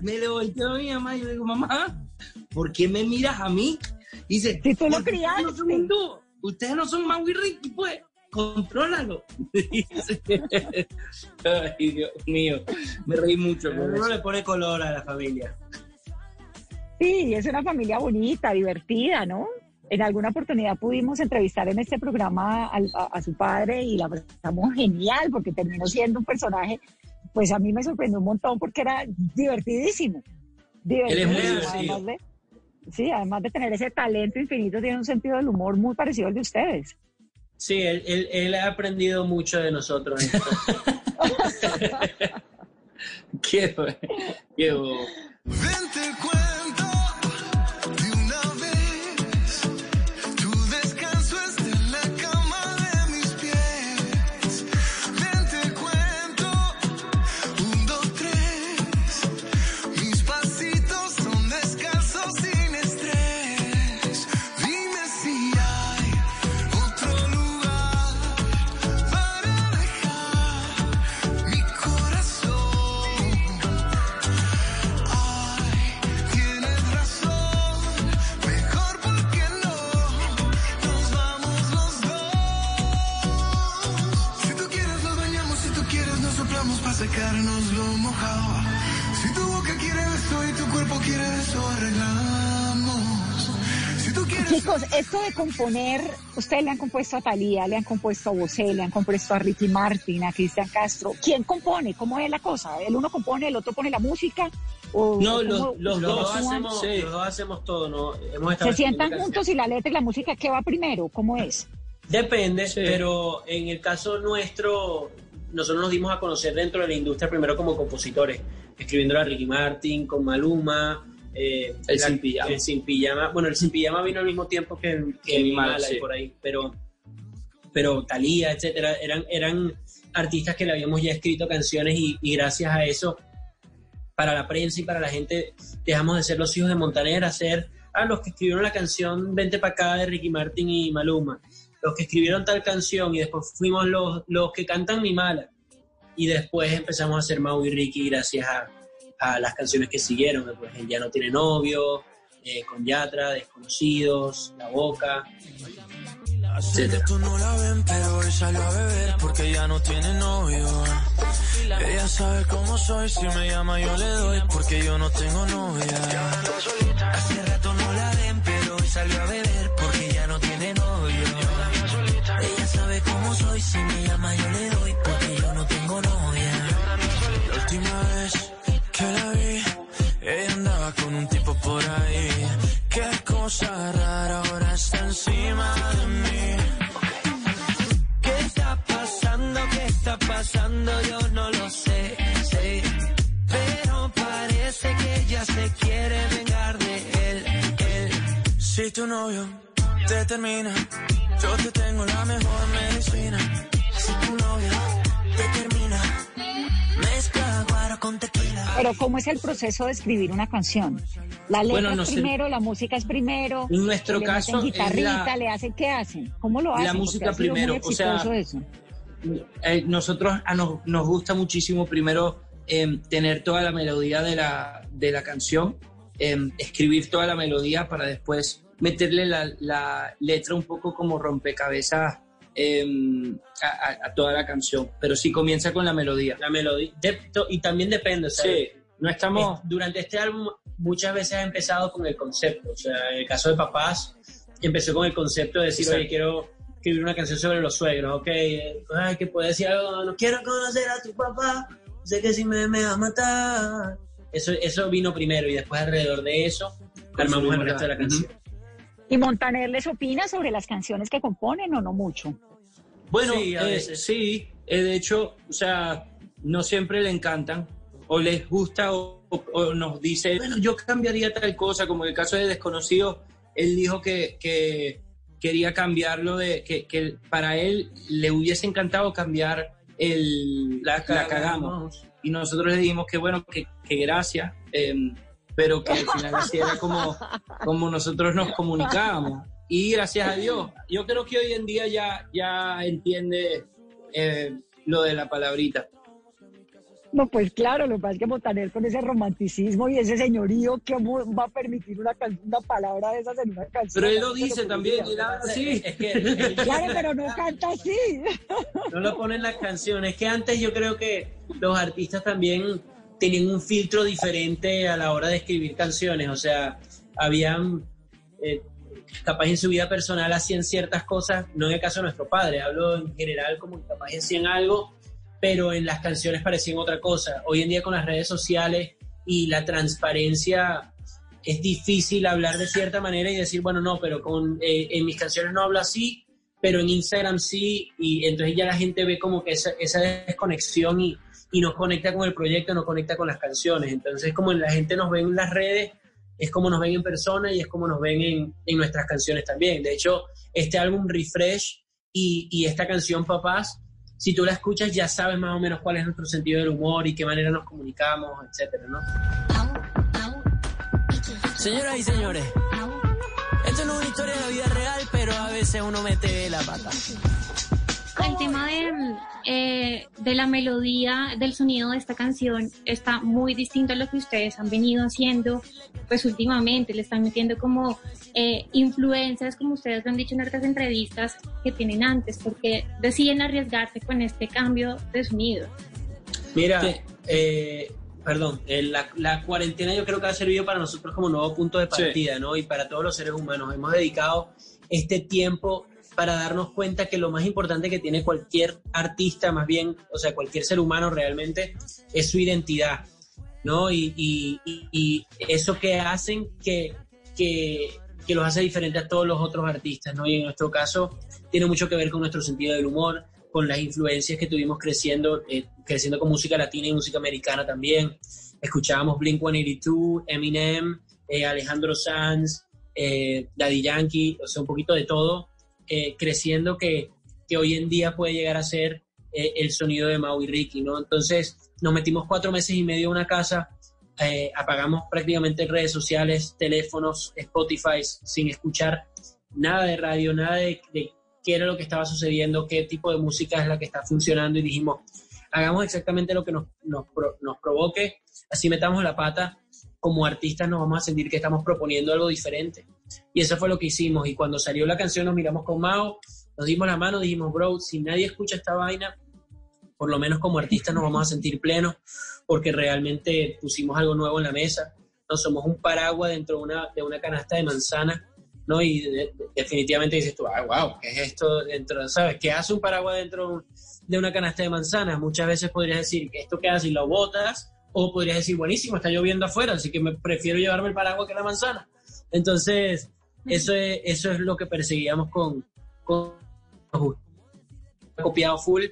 [0.00, 2.02] me le volteo a mi mamá y le digo, mamá,
[2.50, 3.78] ¿por qué me miras a mí?
[4.28, 5.74] Y dice, Si tú lo "Porque ustedes no son criaste".
[5.74, 8.00] hindú, ustedes no son Ricky, pues,
[8.30, 9.24] contrólalo.
[9.52, 10.22] Dice.
[11.44, 12.62] Ay, Dios mío,
[13.06, 13.70] me reí mucho.
[13.70, 15.56] Uno le pone color a la familia.
[17.00, 19.46] Sí, es una familia bonita, divertida, ¿no?
[19.90, 24.08] En alguna oportunidad pudimos entrevistar en este programa al- a, a su padre y la
[24.08, 26.80] pasamos genial porque terminó siendo un personaje,
[27.36, 30.22] pues a mí me sorprendió un montón porque era divertidísimo.
[30.82, 31.32] Divertidísimo.
[31.34, 31.94] muy divertido.
[31.96, 32.18] además de,
[32.92, 36.34] sí, además de tener ese talento infinito, tiene un sentido del humor muy parecido al
[36.34, 36.96] de ustedes.
[37.58, 40.18] Sí, él, él- él ha aprendido mucho de nosotros.
[43.42, 43.94] Qué, bu-
[44.56, 44.72] qué
[94.76, 96.00] Chicos, esto de componer,
[96.36, 99.38] ustedes le han compuesto a Talía, le han compuesto a Bosé, le han compuesto a
[99.38, 101.12] Ricky Martin, a Cristian Castro.
[101.22, 101.94] ¿Quién compone?
[101.94, 102.80] ¿Cómo es la cosa?
[102.86, 104.50] ¿El uno compone, el otro pone la música?
[104.92, 107.02] ¿O No, los, los Los dos dos, ¿Cómo hacemos, sí.
[107.02, 108.14] los dos hacemos todo, ¿no?
[108.34, 111.08] Hemos se sientan juntos y la letra y la música, ¿qué va primero?
[111.08, 111.68] ¿Cómo es?
[112.08, 112.80] Depende, Sí.
[112.84, 115.10] pero en el caso nuestro,
[115.52, 118.40] nosotros nos dimos a conocer dentro de la industria primero como compositores,
[118.78, 121.04] escribiendo a Ricky Martin, con Maluma,
[121.36, 122.50] eh, El la- Sin Pijama.
[122.52, 123.28] el Sin Pijama.
[123.32, 125.96] Bueno, el Sin Pijama vino al mismo tiempo que, que Mi Mala, sí.
[125.96, 126.74] por ahí, pero,
[127.72, 129.74] pero Thalía, etcétera, eran, eran
[130.14, 133.18] artistas que le habíamos ya escrito canciones y, y gracias a eso,
[134.14, 137.30] para la prensa y para la gente, dejamos de ser los hijos de Montaner a
[137.30, 141.40] ser a los que escribieron la canción Vente pa' acá de Ricky Martin y Maluma
[141.82, 145.50] los que escribieron tal canción y después fuimos los, los que cantan Mi Mala.
[146.16, 148.66] Y después empezamos a hacer Mau y Ricky gracias a,
[149.18, 150.52] a las canciones que siguieron.
[150.58, 152.04] Pues el Ya no tiene novio,
[152.44, 155.24] eh, con Yatra, Desconocidos, La Boca,
[156.58, 157.00] etcétera.
[157.00, 160.84] rato no la ven, pero hoy salió a beber porque ya no tiene novio.
[161.64, 165.98] Ella sabe cómo soy, si me llama yo le doy porque yo no tengo novia.
[167.12, 171.24] Hace rato no la ven, pero hoy salió a beber porque ya no tiene novio.
[172.40, 176.45] Ella sabe cómo soy, si me llama yo le doy porque yo no tengo novia.
[183.46, 185.68] Cosa rara, ahora está encima
[185.98, 186.48] de mí.
[188.20, 189.60] ¿Qué está pasando?
[189.70, 190.92] ¿Qué está pasando?
[191.02, 192.16] Yo no lo sé,
[192.50, 192.82] sé.
[193.46, 196.96] Pero parece que ella se quiere vengar de
[197.28, 197.38] él,
[197.94, 198.10] él.
[198.58, 199.44] Si tu novio
[200.08, 200.74] te termina,
[201.40, 203.38] yo te tengo la mejor medicina.
[203.96, 204.72] Si tu novio
[205.36, 206.02] te termina,
[206.98, 208.72] mezcla guaro con tequila.
[208.76, 211.00] Pero ¿cómo es el proceso de escribir una canción?
[211.48, 212.14] La letra Bueno, no es sé.
[212.16, 213.66] primero, la música es primero.
[213.70, 216.32] En nuestro le caso, meten es guitarrita, la- le hacen, ¿qué hacen?
[216.40, 216.86] ¿Cómo lo La hacen?
[216.86, 218.62] Porque música ha sido muy primero, o sea, eso.
[219.62, 224.82] Eh, nosotros a nos, nos gusta muchísimo primero em, tener toda la melodía de la,
[224.90, 225.76] de la canción,
[226.18, 232.18] em, escribir toda la melodía para después meterle la, la letra un poco como rompecabezas
[232.56, 234.90] em, a, a- a toda la canción.
[235.00, 236.36] Pero sí comienza con la melodía.
[236.40, 236.90] La melodía.
[237.00, 238.68] de- to- y también depende, Sí,
[238.98, 239.58] no estamos...
[239.58, 242.70] eh, durante este álbum muchas veces ha empezado con el concepto.
[242.72, 244.16] O sea, en el caso de papás,
[244.62, 246.00] empezó con el concepto de decir, Exacto.
[246.00, 250.04] oye, quiero escribir una canción sobre los suegros, ok, eh, ay, que puede decir algo,
[250.04, 251.68] no quiero conocer a tu papá,
[252.04, 253.98] sé que si me, me vas a matar.
[254.32, 256.72] Eso, eso vino primero y después alrededor de eso
[257.18, 258.30] armamos el resto de la canción.
[259.08, 262.34] ¿Y Montaner les opina sobre las canciones que componen o no mucho?
[263.10, 264.02] Bueno, Sí, a eh, veces.
[264.04, 266.04] sí, eh, de hecho, o sea,
[266.42, 267.66] no siempre le encantan
[268.08, 272.14] o les gusta o, o- o nos dice, bueno, yo cambiaría tal cosa, como el
[272.14, 273.22] caso de Desconocido,
[273.54, 275.00] él dijo que, que
[275.40, 282.04] quería cambiarlo, de que, que para él le hubiese encantado cambiar el La, la cagamos.
[282.22, 285.14] Y nosotros le dijimos que bueno, que, que gracias, em,
[285.54, 287.16] pero que al final así era como,
[287.64, 289.46] como nosotros nos comunicábamos.
[289.68, 293.64] Y gracias a Dios, yo creo que hoy en día ya, ya entiende
[294.12, 294.54] eh,
[294.86, 295.88] lo de la palabrita.
[297.12, 300.80] No, pues claro, lo que pasa es que Montaner con ese romanticismo y ese señorío,
[300.86, 303.92] ¿cómo va a permitir una, una palabra de esas en una canción?
[304.02, 305.80] Pero él lo dice también, habla así.
[305.84, 307.96] Es que él- Claro, pero no canta así.
[308.92, 310.10] no lo ponen las canciones.
[310.12, 311.28] Es que antes yo creo que
[311.60, 312.82] los artistas también
[313.18, 316.28] tenían un filtro diferente a la hora de escribir canciones.
[316.28, 316.78] O sea,
[317.16, 317.82] habían,
[318.42, 318.60] eh,
[319.24, 322.60] capaz en su vida personal hacían ciertas cosas, no en el caso de nuestro padre,
[322.60, 324.92] hablo en general como que capaz hacían algo,
[325.40, 327.42] pero en las canciones parecían otra cosa.
[327.46, 328.92] Hoy en día con las redes sociales
[329.24, 330.92] y la transparencia
[331.44, 335.16] es difícil hablar de cierta manera y decir, bueno, no, pero con, eh, en mis
[335.16, 336.24] canciones no hablo así,
[336.60, 341.00] pero en Instagram sí, y entonces ya la gente ve como que esa, esa desconexión
[341.00, 341.16] y,
[341.52, 343.92] y nos conecta con el proyecto, nos conecta con las canciones.
[343.92, 345.92] Entonces, como la gente nos ve en las redes,
[346.38, 349.44] es como nos ven en persona y es como nos ven en, en nuestras canciones
[349.44, 349.82] también.
[349.82, 353.80] De hecho, este álbum Refresh y, y esta canción Papás,
[354.16, 357.06] si tú la escuchas ya sabes más o menos cuál es nuestro sentido del humor
[357.06, 359.00] y qué manera nos comunicamos, etcétera, ¿no?
[361.56, 362.44] Señoras y señores,
[363.66, 366.60] esto no es una historia de la vida real, pero a veces uno mete la
[366.60, 366.90] pata.
[368.24, 369.14] El tema de,
[369.44, 374.16] eh, de la melodía, del sonido de esta canción está muy distinto a lo que
[374.16, 375.62] ustedes han venido haciendo
[376.08, 376.94] pues últimamente.
[376.94, 377.98] Le están metiendo como
[378.34, 383.42] eh, influencias, como ustedes lo han dicho en otras entrevistas que tienen antes, porque deciden
[383.42, 385.68] arriesgarse con este cambio de sonido.
[386.54, 386.82] Mira,
[387.26, 387.92] eh,
[388.24, 391.78] perdón, eh, la, la cuarentena yo creo que ha servido para nosotros como nuevo punto
[391.78, 392.56] de partida, ¿no?
[392.56, 393.74] Y para todos los seres humanos.
[393.74, 394.50] Hemos dedicado
[394.88, 395.86] este tiempo
[396.16, 400.34] para darnos cuenta que lo más importante que tiene cualquier artista, más bien, o sea,
[400.34, 401.74] cualquier ser humano realmente,
[402.12, 403.04] es su identidad,
[403.62, 403.90] ¿no?
[403.90, 404.60] Y, y-
[404.90, 406.94] y- eso que hacen que,
[407.36, 407.90] que,
[408.26, 410.26] que los hace diferentes a todos los otros artistas, ¿no?
[410.26, 411.18] Y en nuestro caso
[411.50, 415.42] tiene mucho que ver con nuestro sentido del humor, con las influencias que tuvimos creciendo,
[415.48, 418.16] eh, creciendo con música latina y música americana también.
[418.60, 420.98] Escuchábamos Blink-182, Eminem,
[421.28, 422.64] eh, Alejandro Sanz,
[422.94, 425.48] eh, Daddy Yankee, o sea, un poquito de todo,
[425.88, 427.10] eh, creciendo que,
[427.48, 430.82] que hoy en día puede llegar a ser eh, el sonido de Mau y Ricky,
[430.82, 430.98] ¿no?
[430.98, 433.68] Entonces nos metimos cuatro meses y medio en una casa,
[434.18, 439.06] eh, apagamos prácticamente redes sociales, teléfonos, Spotify, sin escuchar
[439.54, 441.12] nada de radio, nada de, de
[441.44, 444.58] qué era lo que estaba sucediendo, qué tipo de música es la que está funcionando
[444.58, 445.00] y dijimos,
[445.52, 447.06] hagamos exactamente lo que nos, nos,
[447.40, 449.58] nos provoque, así metamos la pata,
[450.00, 452.86] como artistas nos vamos a sentir que estamos proponiendo algo diferente.
[453.32, 454.26] Y eso fue lo que hicimos.
[454.28, 456.18] Y cuando salió la canción nos miramos con Mao,
[456.56, 459.16] nos dimos la mano, dijimos, bro, si nadie escucha esta vaina,
[459.96, 461.94] por lo menos como artistas nos vamos a sentir plenos
[462.46, 464.94] porque realmente pusimos algo nuevo en la mesa.
[465.28, 468.28] No somos un paraguas dentro de una, de una canasta de manzana,
[468.66, 468.80] ¿no?
[468.80, 472.08] Y de- de- definitivamente dices tú, ah, wow, ¿qué es esto dentro?
[472.08, 472.36] ¿Sabes?
[472.40, 473.64] ¿Qué hace un paraguas dentro
[474.06, 475.18] de una canasta de manzanas?
[475.18, 476.88] Muchas veces podrías decir, ¿esto qué hace?
[476.88, 480.88] Y lo botas, o podrías decir, buenísimo, está lloviendo afuera, así que me prefiero llevarme
[480.88, 481.88] el paraguas que la manzana.
[482.30, 483.10] Entonces,
[483.46, 485.64] eso es, eso es lo que perseguíamos con,
[486.04, 486.32] con
[488.16, 488.84] copiado full.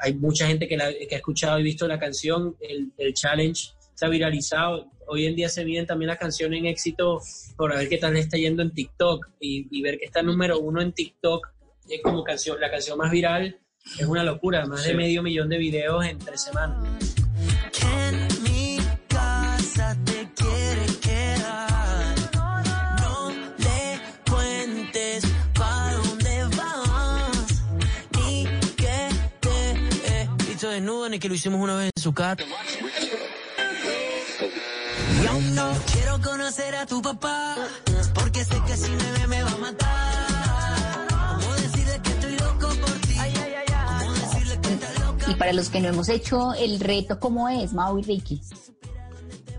[0.00, 3.70] Hay mucha gente que, la- que ha escuchado y visto la canción, el, el challenge
[3.94, 4.90] se ha viralizado.
[5.06, 7.20] Hoy en día se miden también las canciones en éxito
[7.56, 10.58] por ver qué tal le está yendo en TikTok y, y ver que está número
[10.60, 11.48] uno en TikTok
[11.88, 13.58] es como canción, la canción más viral.
[13.98, 17.14] Es una locura, más de medio millón de videos en tres semanas.
[30.80, 32.42] Desnudo ni que lo hicimos una vez en su casa.
[35.22, 37.56] Y aún no quiero conocer a tu papá,
[38.14, 41.08] porque sé que si me ve me va a matar.
[41.40, 43.14] ¿Cómo decirle que estoy loco por ti?
[43.98, 45.30] ¿Cómo decirle que estás loca?
[45.30, 48.40] Y para los que no hemos hecho el reto, ¿cómo es, Mau y Ricky?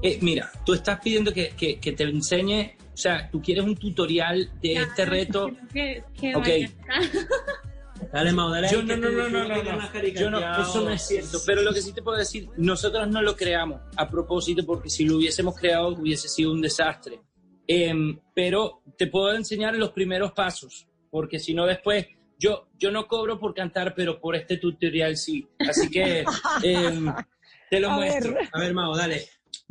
[0.01, 3.75] Eh, mira, tú estás pidiendo que, que- que te enseñe, o sea, tú quieres un
[3.75, 5.49] tutorial de este reto.
[5.73, 6.47] Que, que Ok.
[8.11, 8.67] Dale, Mau, dale.
[8.71, 10.07] Yo no, no, no, no, te no, no.
[10.07, 11.39] Yo no, eso no es cierto.
[11.45, 15.05] Pero lo que sí te puedo decir, nosotros no lo creamos a propósito porque si
[15.05, 17.21] lo hubiésemos creado hubiese sido un desastre.
[17.67, 22.07] Em, pero te puedo enseñar los primeros pasos, porque si no después,
[22.39, 25.47] yo, yo no cobro por cantar, pero por este tutorial sí.
[25.59, 26.23] Así que
[26.63, 27.13] em,
[27.69, 28.33] te lo A muestro.
[28.33, 28.49] ver.
[28.51, 29.27] A ver, Mau, dale.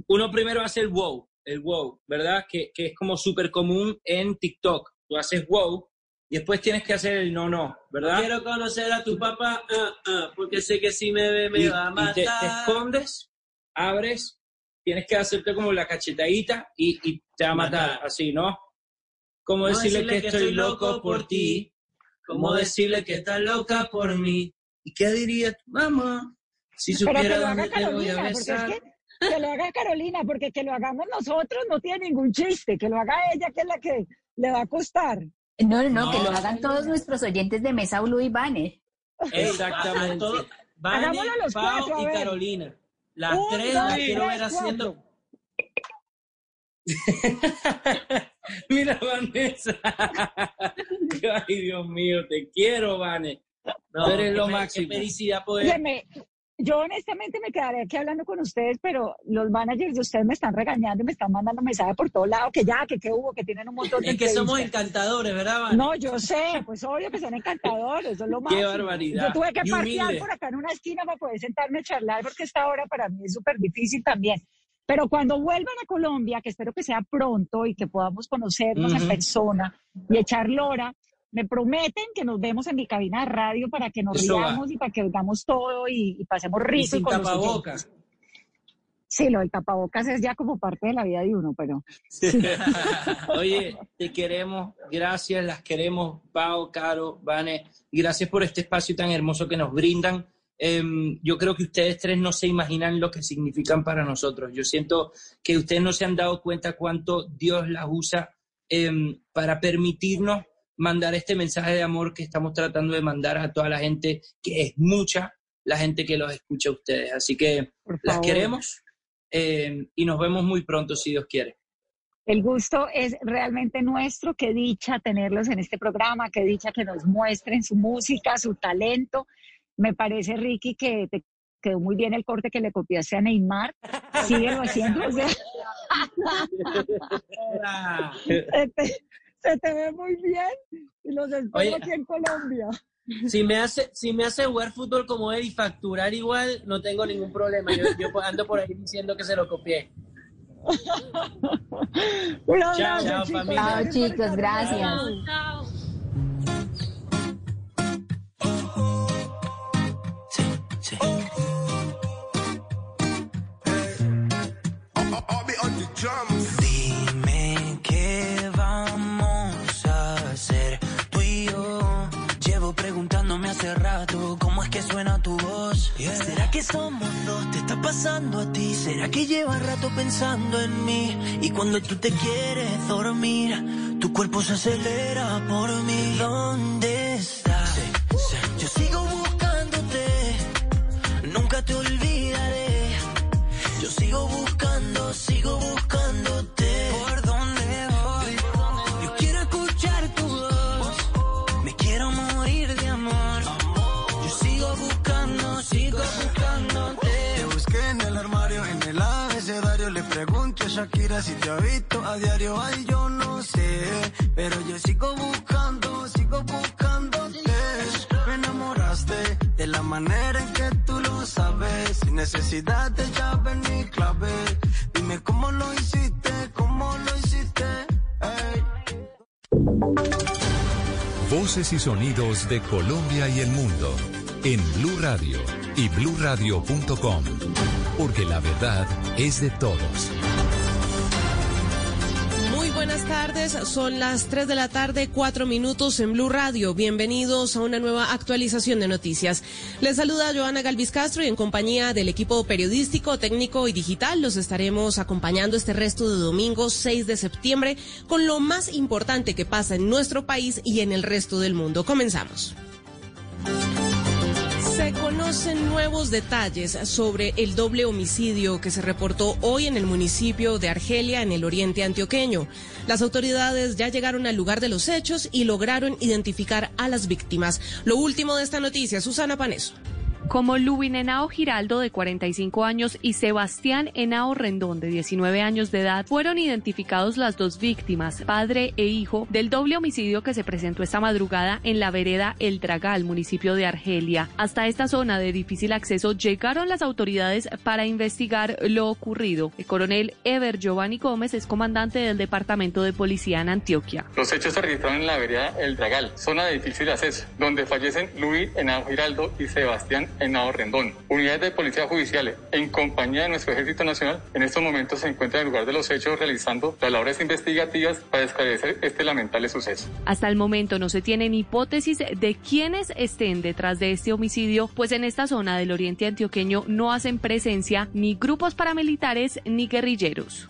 [0.06, 2.44] Uno primero hace el wow, el wow, ¿verdad?
[2.48, 4.90] Que, que es como súper común en TikTok.
[5.08, 5.88] Tú haces wow
[6.30, 8.20] y después tienes que hacer el no, no, ¿verdad?
[8.20, 11.68] Quiero conocer a tu papá, ah, ah, porque sé que si me ve me y,
[11.68, 12.14] va a y matar.
[12.14, 13.30] te, te escondes,
[13.74, 14.40] abres,
[14.84, 18.58] tienes que hacerte como la cachetadita y, y te va a matar, así, ¿no?
[19.44, 21.72] Como ¿Cómo decirle, que, estoy loco por ti,
[22.28, 24.54] ¿Cómo decirle que estás loca por mí?
[24.84, 26.36] ¿Y qué diría tu mamá
[26.76, 28.70] si Pero que supiera lo haga dónde te voy a Carolina, porque es besar?
[28.70, 32.88] que, que lo haga Carolina, porque que lo hagamos nosotros no tiene ningún chiste, que
[32.90, 35.18] lo haga ella, que es la que le va a costar.
[35.60, 38.80] No, no, no, No, que lo hagan todos nuestros oyentes de Mesa Blue y Banner.
[39.32, 40.24] Exactamente.
[40.76, 42.12] Vane, Hagámoslo los Pau cuatro, y.
[42.12, 42.76] Carolina.
[43.14, 45.04] Las Un, tres dos, las quiero tres, ver haciendo.
[48.68, 49.78] Mira, Vanessa.
[51.48, 53.42] Ay, Dios mío, te quiero, Vane.
[53.92, 54.88] No, eres lo máximo.
[54.88, 55.66] qué felicidad poder.
[55.66, 56.06] Óyeme,
[56.58, 60.52] yo honestamente me quedaré aquí hablando con ustedes, pero los managers de ustedes me están
[60.52, 63.68] regañando, me están mandando mensajes por todos lados, que ya, que qué hubo, que tienen
[63.68, 65.76] un montón de Es que somos encantadores, ¿verdad, Vane?
[65.76, 68.68] No, yo sé, pues obvio que son encantadores, eso es lo Qué máximo.
[68.70, 69.26] barbaridad.
[69.28, 72.22] Yo tuve que Y parquear por acá en una esquina para poder sentarme a charlar,
[72.22, 74.40] porque esta hora para mí es súper difícil también.
[74.84, 79.06] Pero cuando vuelvan a Colombia, que espero que sea pronto y que podamos conocernos en
[79.06, 79.78] persona
[80.08, 80.92] y echar lora,
[81.32, 84.48] me prometen que nos vemos en mi cabina de radio para que nos Eso va.
[84.48, 86.86] riamos y para que oigamos todo y, y pasemos Y rico.
[86.96, 87.90] sin con los tapabocas.
[89.10, 91.82] Sí, lo del tapabocas es ya como parte de la vida de uno, pero
[93.38, 99.10] Oye, te queremos, gracias, las queremos, Pau, Caro, Vane, y gracias por este espacio tan
[99.10, 100.26] hermoso que nos brindan.
[100.58, 104.50] Em, yo creo que ustedes tres no se imaginan lo que significan para nosotros.
[104.52, 105.12] Yo siento
[105.42, 108.28] que ustedes no se han dado cuenta cuánto Dios las usa
[108.68, 110.44] em, para permitirnos
[110.78, 114.62] mandar este mensaje de amor que estamos tratando de mandar a toda la gente, que
[114.62, 117.12] es mucha la gente que los escucha a ustedes.
[117.12, 117.72] Así que
[118.02, 118.82] las queremos
[119.30, 121.58] em, y nos vemos muy pronto, si Dios quiere.
[122.24, 124.34] El gusto es realmente nuestro.
[124.34, 129.26] Qué dicha tenerlos en este programa, qué dicha que nos muestren su música, su talento.
[129.76, 131.24] Me parece, Ricky, que te
[131.60, 133.74] quedó muy bien el corte que le copiaste a Neymar.
[134.24, 135.00] Síguelo haciendo.
[135.08, 135.32] o sea.
[139.42, 140.48] Se, te, ve muy bien
[141.04, 141.74] y los espero Oye.
[141.76, 142.68] aquí en Colombia.
[143.26, 147.06] Si me hace, si me hace jugar fútbol como él y facturar igual, no tengo
[147.06, 147.74] ningún problema.
[147.74, 149.90] Yo, yo ando por ahí diciendo que se lo copié.
[152.46, 153.40] Un Chao, abrazo, chao, chicos.
[153.40, 153.62] familia.
[153.62, 154.80] Chao, Gracias chicos, gracias.
[155.26, 155.78] Chao.
[165.98, 166.37] Dime
[176.58, 177.50] que somos dos?
[177.52, 178.74] ¿Te está pasando a ti?
[178.74, 181.16] ¿Será que llevas rato pensando en mí?
[181.40, 186.16] Y cuando tú te quieres dormir, tu cuerpo se acelera por mí.
[186.18, 186.97] ¿Dónde
[210.78, 212.54] Shakira si te ha visto a diario.
[212.60, 217.42] Ay, yo no sé, pero yo sigo buscando, sigo buscándote.
[218.28, 221.96] Me enamoraste de la manera en que tú lo sabes.
[222.04, 224.30] Sin necesidad de llave ni clave.
[224.94, 227.64] Dime cómo lo hiciste, cómo lo hiciste.
[228.20, 228.62] Ey.
[231.28, 233.96] Voces y sonidos de Colombia y el mundo
[234.44, 235.40] en Blue Radio
[235.74, 237.24] y bluradio.com,
[237.98, 240.12] porque la verdad es de todos.
[242.78, 243.56] Buenas tardes.
[243.68, 246.74] Son las 3 de la tarde, 4 minutos en Blue Radio.
[246.74, 249.42] Bienvenidos a una nueva actualización de noticias.
[249.80, 254.36] Les saluda Joana Galvis Castro y en compañía del equipo periodístico, técnico y digital los
[254.36, 257.76] estaremos acompañando este resto de domingo 6 de septiembre
[258.06, 261.84] con lo más importante que pasa en nuestro país y en el resto del mundo.
[261.84, 262.54] Comenzamos.
[265.28, 271.20] Nuevos detalles sobre el doble homicidio que se reportó hoy en el municipio de Argelia,
[271.20, 272.48] en el oriente antioqueño.
[272.86, 277.60] Las autoridades ya llegaron al lugar de los hechos y lograron identificar a las víctimas.
[277.84, 279.74] Lo último de esta noticia, Susana Paneso.
[280.26, 285.80] Como Lubin Henao Giraldo, de 45 años, y Sebastián Henao Rendón, de 19 años de
[285.80, 290.82] edad, fueron identificados las dos víctimas, padre e hijo, del doble homicidio que se presentó
[290.82, 294.28] esta madrugada en la vereda El Dragal, municipio de Argelia.
[294.36, 299.52] Hasta esta zona de difícil acceso llegaron las autoridades para investigar lo ocurrido.
[299.56, 304.04] El coronel Ever Giovanni Gómez es comandante del Departamento de Policía en Antioquia.
[304.16, 308.10] Los hechos se registraron en la vereda El Dragal, zona de difícil acceso, donde fallecen
[308.18, 310.92] Luis Henao Giraldo y Sebastián Henao Rendón.
[311.08, 315.42] Unidades de policía judiciales, en compañía de nuestro Ejército Nacional, en estos momentos se encuentran
[315.42, 319.88] en el lugar de los hechos realizando las labores investigativas para esclarecer este lamentable suceso.
[320.04, 324.92] Hasta el momento no se tienen hipótesis de quiénes estén detrás de este homicidio, pues
[324.92, 330.48] en esta zona del oriente antioqueño no hacen presencia ni grupos paramilitares ni guerrilleros.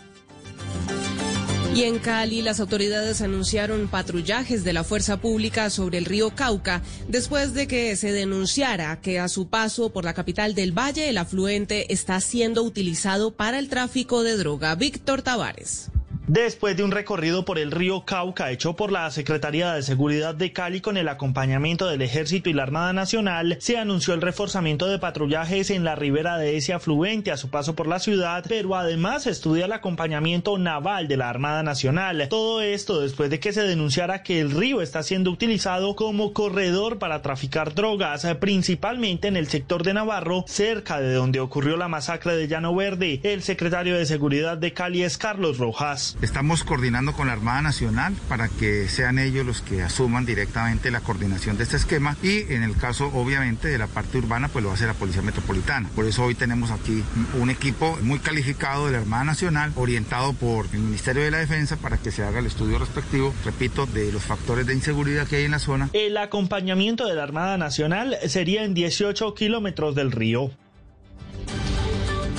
[1.79, 6.83] Y en Cali, las autoridades anunciaron patrullajes de la fuerza pública sobre el río Cauca
[7.07, 11.19] después de que se denunciara que a su paso por la capital del Valle el
[11.19, 14.75] afluente está siendo utilizado para el tráfico de droga.
[14.75, 15.89] Víctor Tavares.
[16.29, 20.53] Después de un recorrido por el río Cauca hecho por la Secretaría de Seguridad de
[20.53, 24.99] Cali con el acompañamiento del Ejército y la Armada Nacional, se anunció el reforzamiento de
[24.99, 29.27] patrullajes en la ribera de ese afluente a su paso por la ciudad, pero además
[29.27, 32.27] estudia el acompañamiento naval de la Armada Nacional.
[32.29, 36.99] Todo esto después de que se denunciara que el río está siendo utilizado como corredor
[36.99, 42.37] para traficar drogas, principalmente en el sector de Navarro, cerca de donde ocurrió la masacre
[42.37, 43.21] de Llano Verde.
[43.23, 46.18] El secretario de Seguridad de Cali es Carlos Rojas.
[46.21, 51.01] Estamos coordinando con la Armada Nacional para que sean ellos los que asuman directamente la
[51.01, 54.73] coordinación de este esquema y en el caso obviamente de la parte urbana pues lo
[54.73, 55.89] hacer la Policía Metropolitana.
[55.95, 57.05] Por eso hoy tenemos aquí
[57.41, 61.77] un equipo muy calificado de la Armada Nacional orientado por el Ministerio de la Defensa
[61.77, 65.45] para que se haga el estudio respectivo, repito, de los factores de inseguridad que hay
[65.45, 65.89] en la zona.
[65.93, 70.51] El acompañamiento de la Armada Nacional sería en 18 kilómetros del río.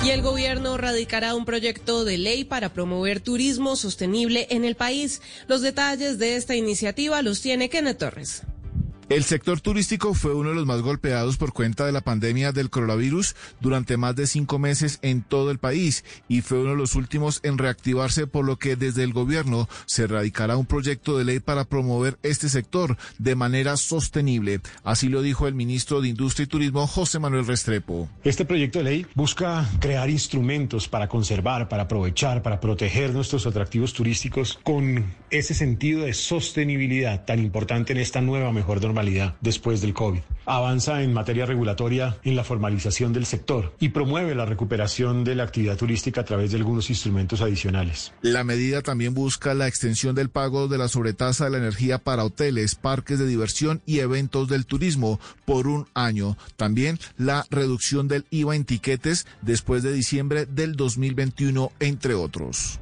[0.02, 5.20] Y el gobierno radicará un proyecto de ley para promover turismo sostenible en el país.
[5.46, 8.42] Los detalles de esta iniciativa los tiene Kenneth Torres.
[9.10, 12.70] El sector turístico fue uno de los más golpeados por cuenta de la pandemia del
[12.70, 16.94] coronavirus durante más de cinco meses en todo el país y fue uno de los
[16.94, 21.40] últimos en reactivarse por lo que desde el gobierno se radicará un proyecto de ley
[21.40, 24.60] para promover este sector de manera sostenible.
[24.84, 28.08] Así lo dijo el ministro de Industria y Turismo José Manuel Restrepo.
[28.22, 33.92] Este proyecto de ley busca crear instrumentos para conservar, para aprovechar, para proteger nuestros atractivos
[33.92, 38.78] turísticos con ese sentido de sostenibilidad tan importante en esta nueva mejor
[39.40, 40.20] después del COVID.
[40.46, 45.44] Avanza en materia regulatoria en la formalización del sector y promueve la recuperación de la
[45.44, 48.12] actividad turística a través de algunos instrumentos adicionales.
[48.22, 52.24] La medida también busca la extensión del pago de la sobretasa de la energía para
[52.24, 56.36] hoteles, parques de diversión y eventos del turismo por un año.
[56.56, 62.80] También la reducción del IVA en tiquetes después de diciembre del 2021, entre otros.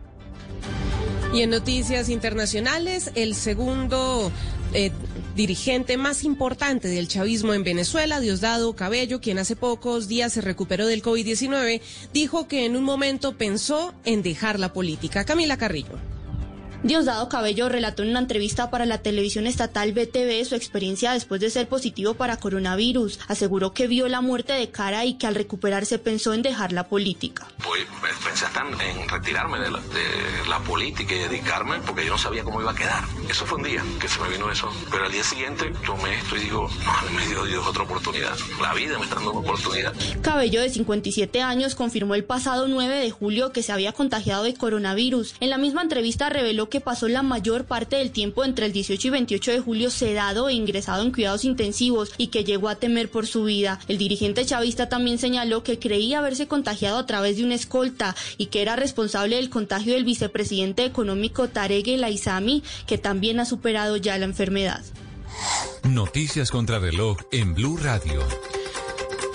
[1.33, 4.33] Y en noticias internacionales, el segundo
[4.73, 4.91] eh,
[5.37, 10.87] dirigente más importante del chavismo en Venezuela, Diosdado Cabello, quien hace pocos días se recuperó
[10.87, 11.83] del COVID-19,
[12.15, 15.25] dijo que en un momento pensó en dejar la política.
[15.25, 16.18] Camila Carrillo.
[16.85, 21.51] Diosdado Cabello relató en una entrevista para la televisión estatal BTV su experiencia después de
[21.51, 23.19] ser positivo para coronavirus.
[23.27, 26.87] Aseguró que vio la muerte de cara y que al recuperarse pensó en dejar la
[26.87, 27.49] política.
[27.65, 27.85] Pues
[28.25, 32.45] pensé hasta en retirarme de la, de la, política y dedicarme porque yo no sabía
[32.45, 33.03] cómo iba a quedar.
[33.29, 34.71] Eso fue un día que se me vino eso.
[34.91, 38.37] Pero al día siguiente tomé esto y digo, no, me dio Dios otra oportunidad.
[38.61, 39.93] La vida me está dando una oportunidad.
[40.23, 44.55] Cabello, de 57 años, confirmó el pasado 9 de julio que se había contagiado de
[44.55, 45.35] coronavirus.
[45.41, 49.09] En la misma entrevista reveló que pasó la mayor parte del tiempo entre el 18
[49.09, 53.11] y 28 de julio sedado e ingresado en cuidados intensivos y que llegó a temer
[53.11, 53.81] por su vida.
[53.89, 58.47] El dirigente chavista también señaló que creía haberse contagiado a través de una escolta y
[58.47, 62.05] que era responsable del contagio del vicepresidente económico Tarek El
[62.87, 64.85] que también ha superado ya la enfermedad.
[65.85, 68.21] Noticias contra reloj en Blue Radio.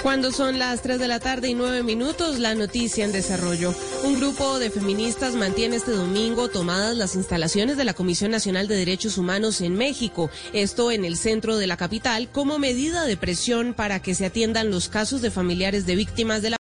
[0.03, 3.73] Cuando son las 3 de la tarde y 9 minutos, la noticia en desarrollo.
[4.03, 8.75] Un grupo de feministas mantiene este domingo tomadas las instalaciones de la Comisión Nacional de
[8.75, 13.73] Derechos Humanos en México, esto en el centro de la capital, como medida de presión
[13.73, 16.51] para que se atiendan los casos de familiares de víctimas de la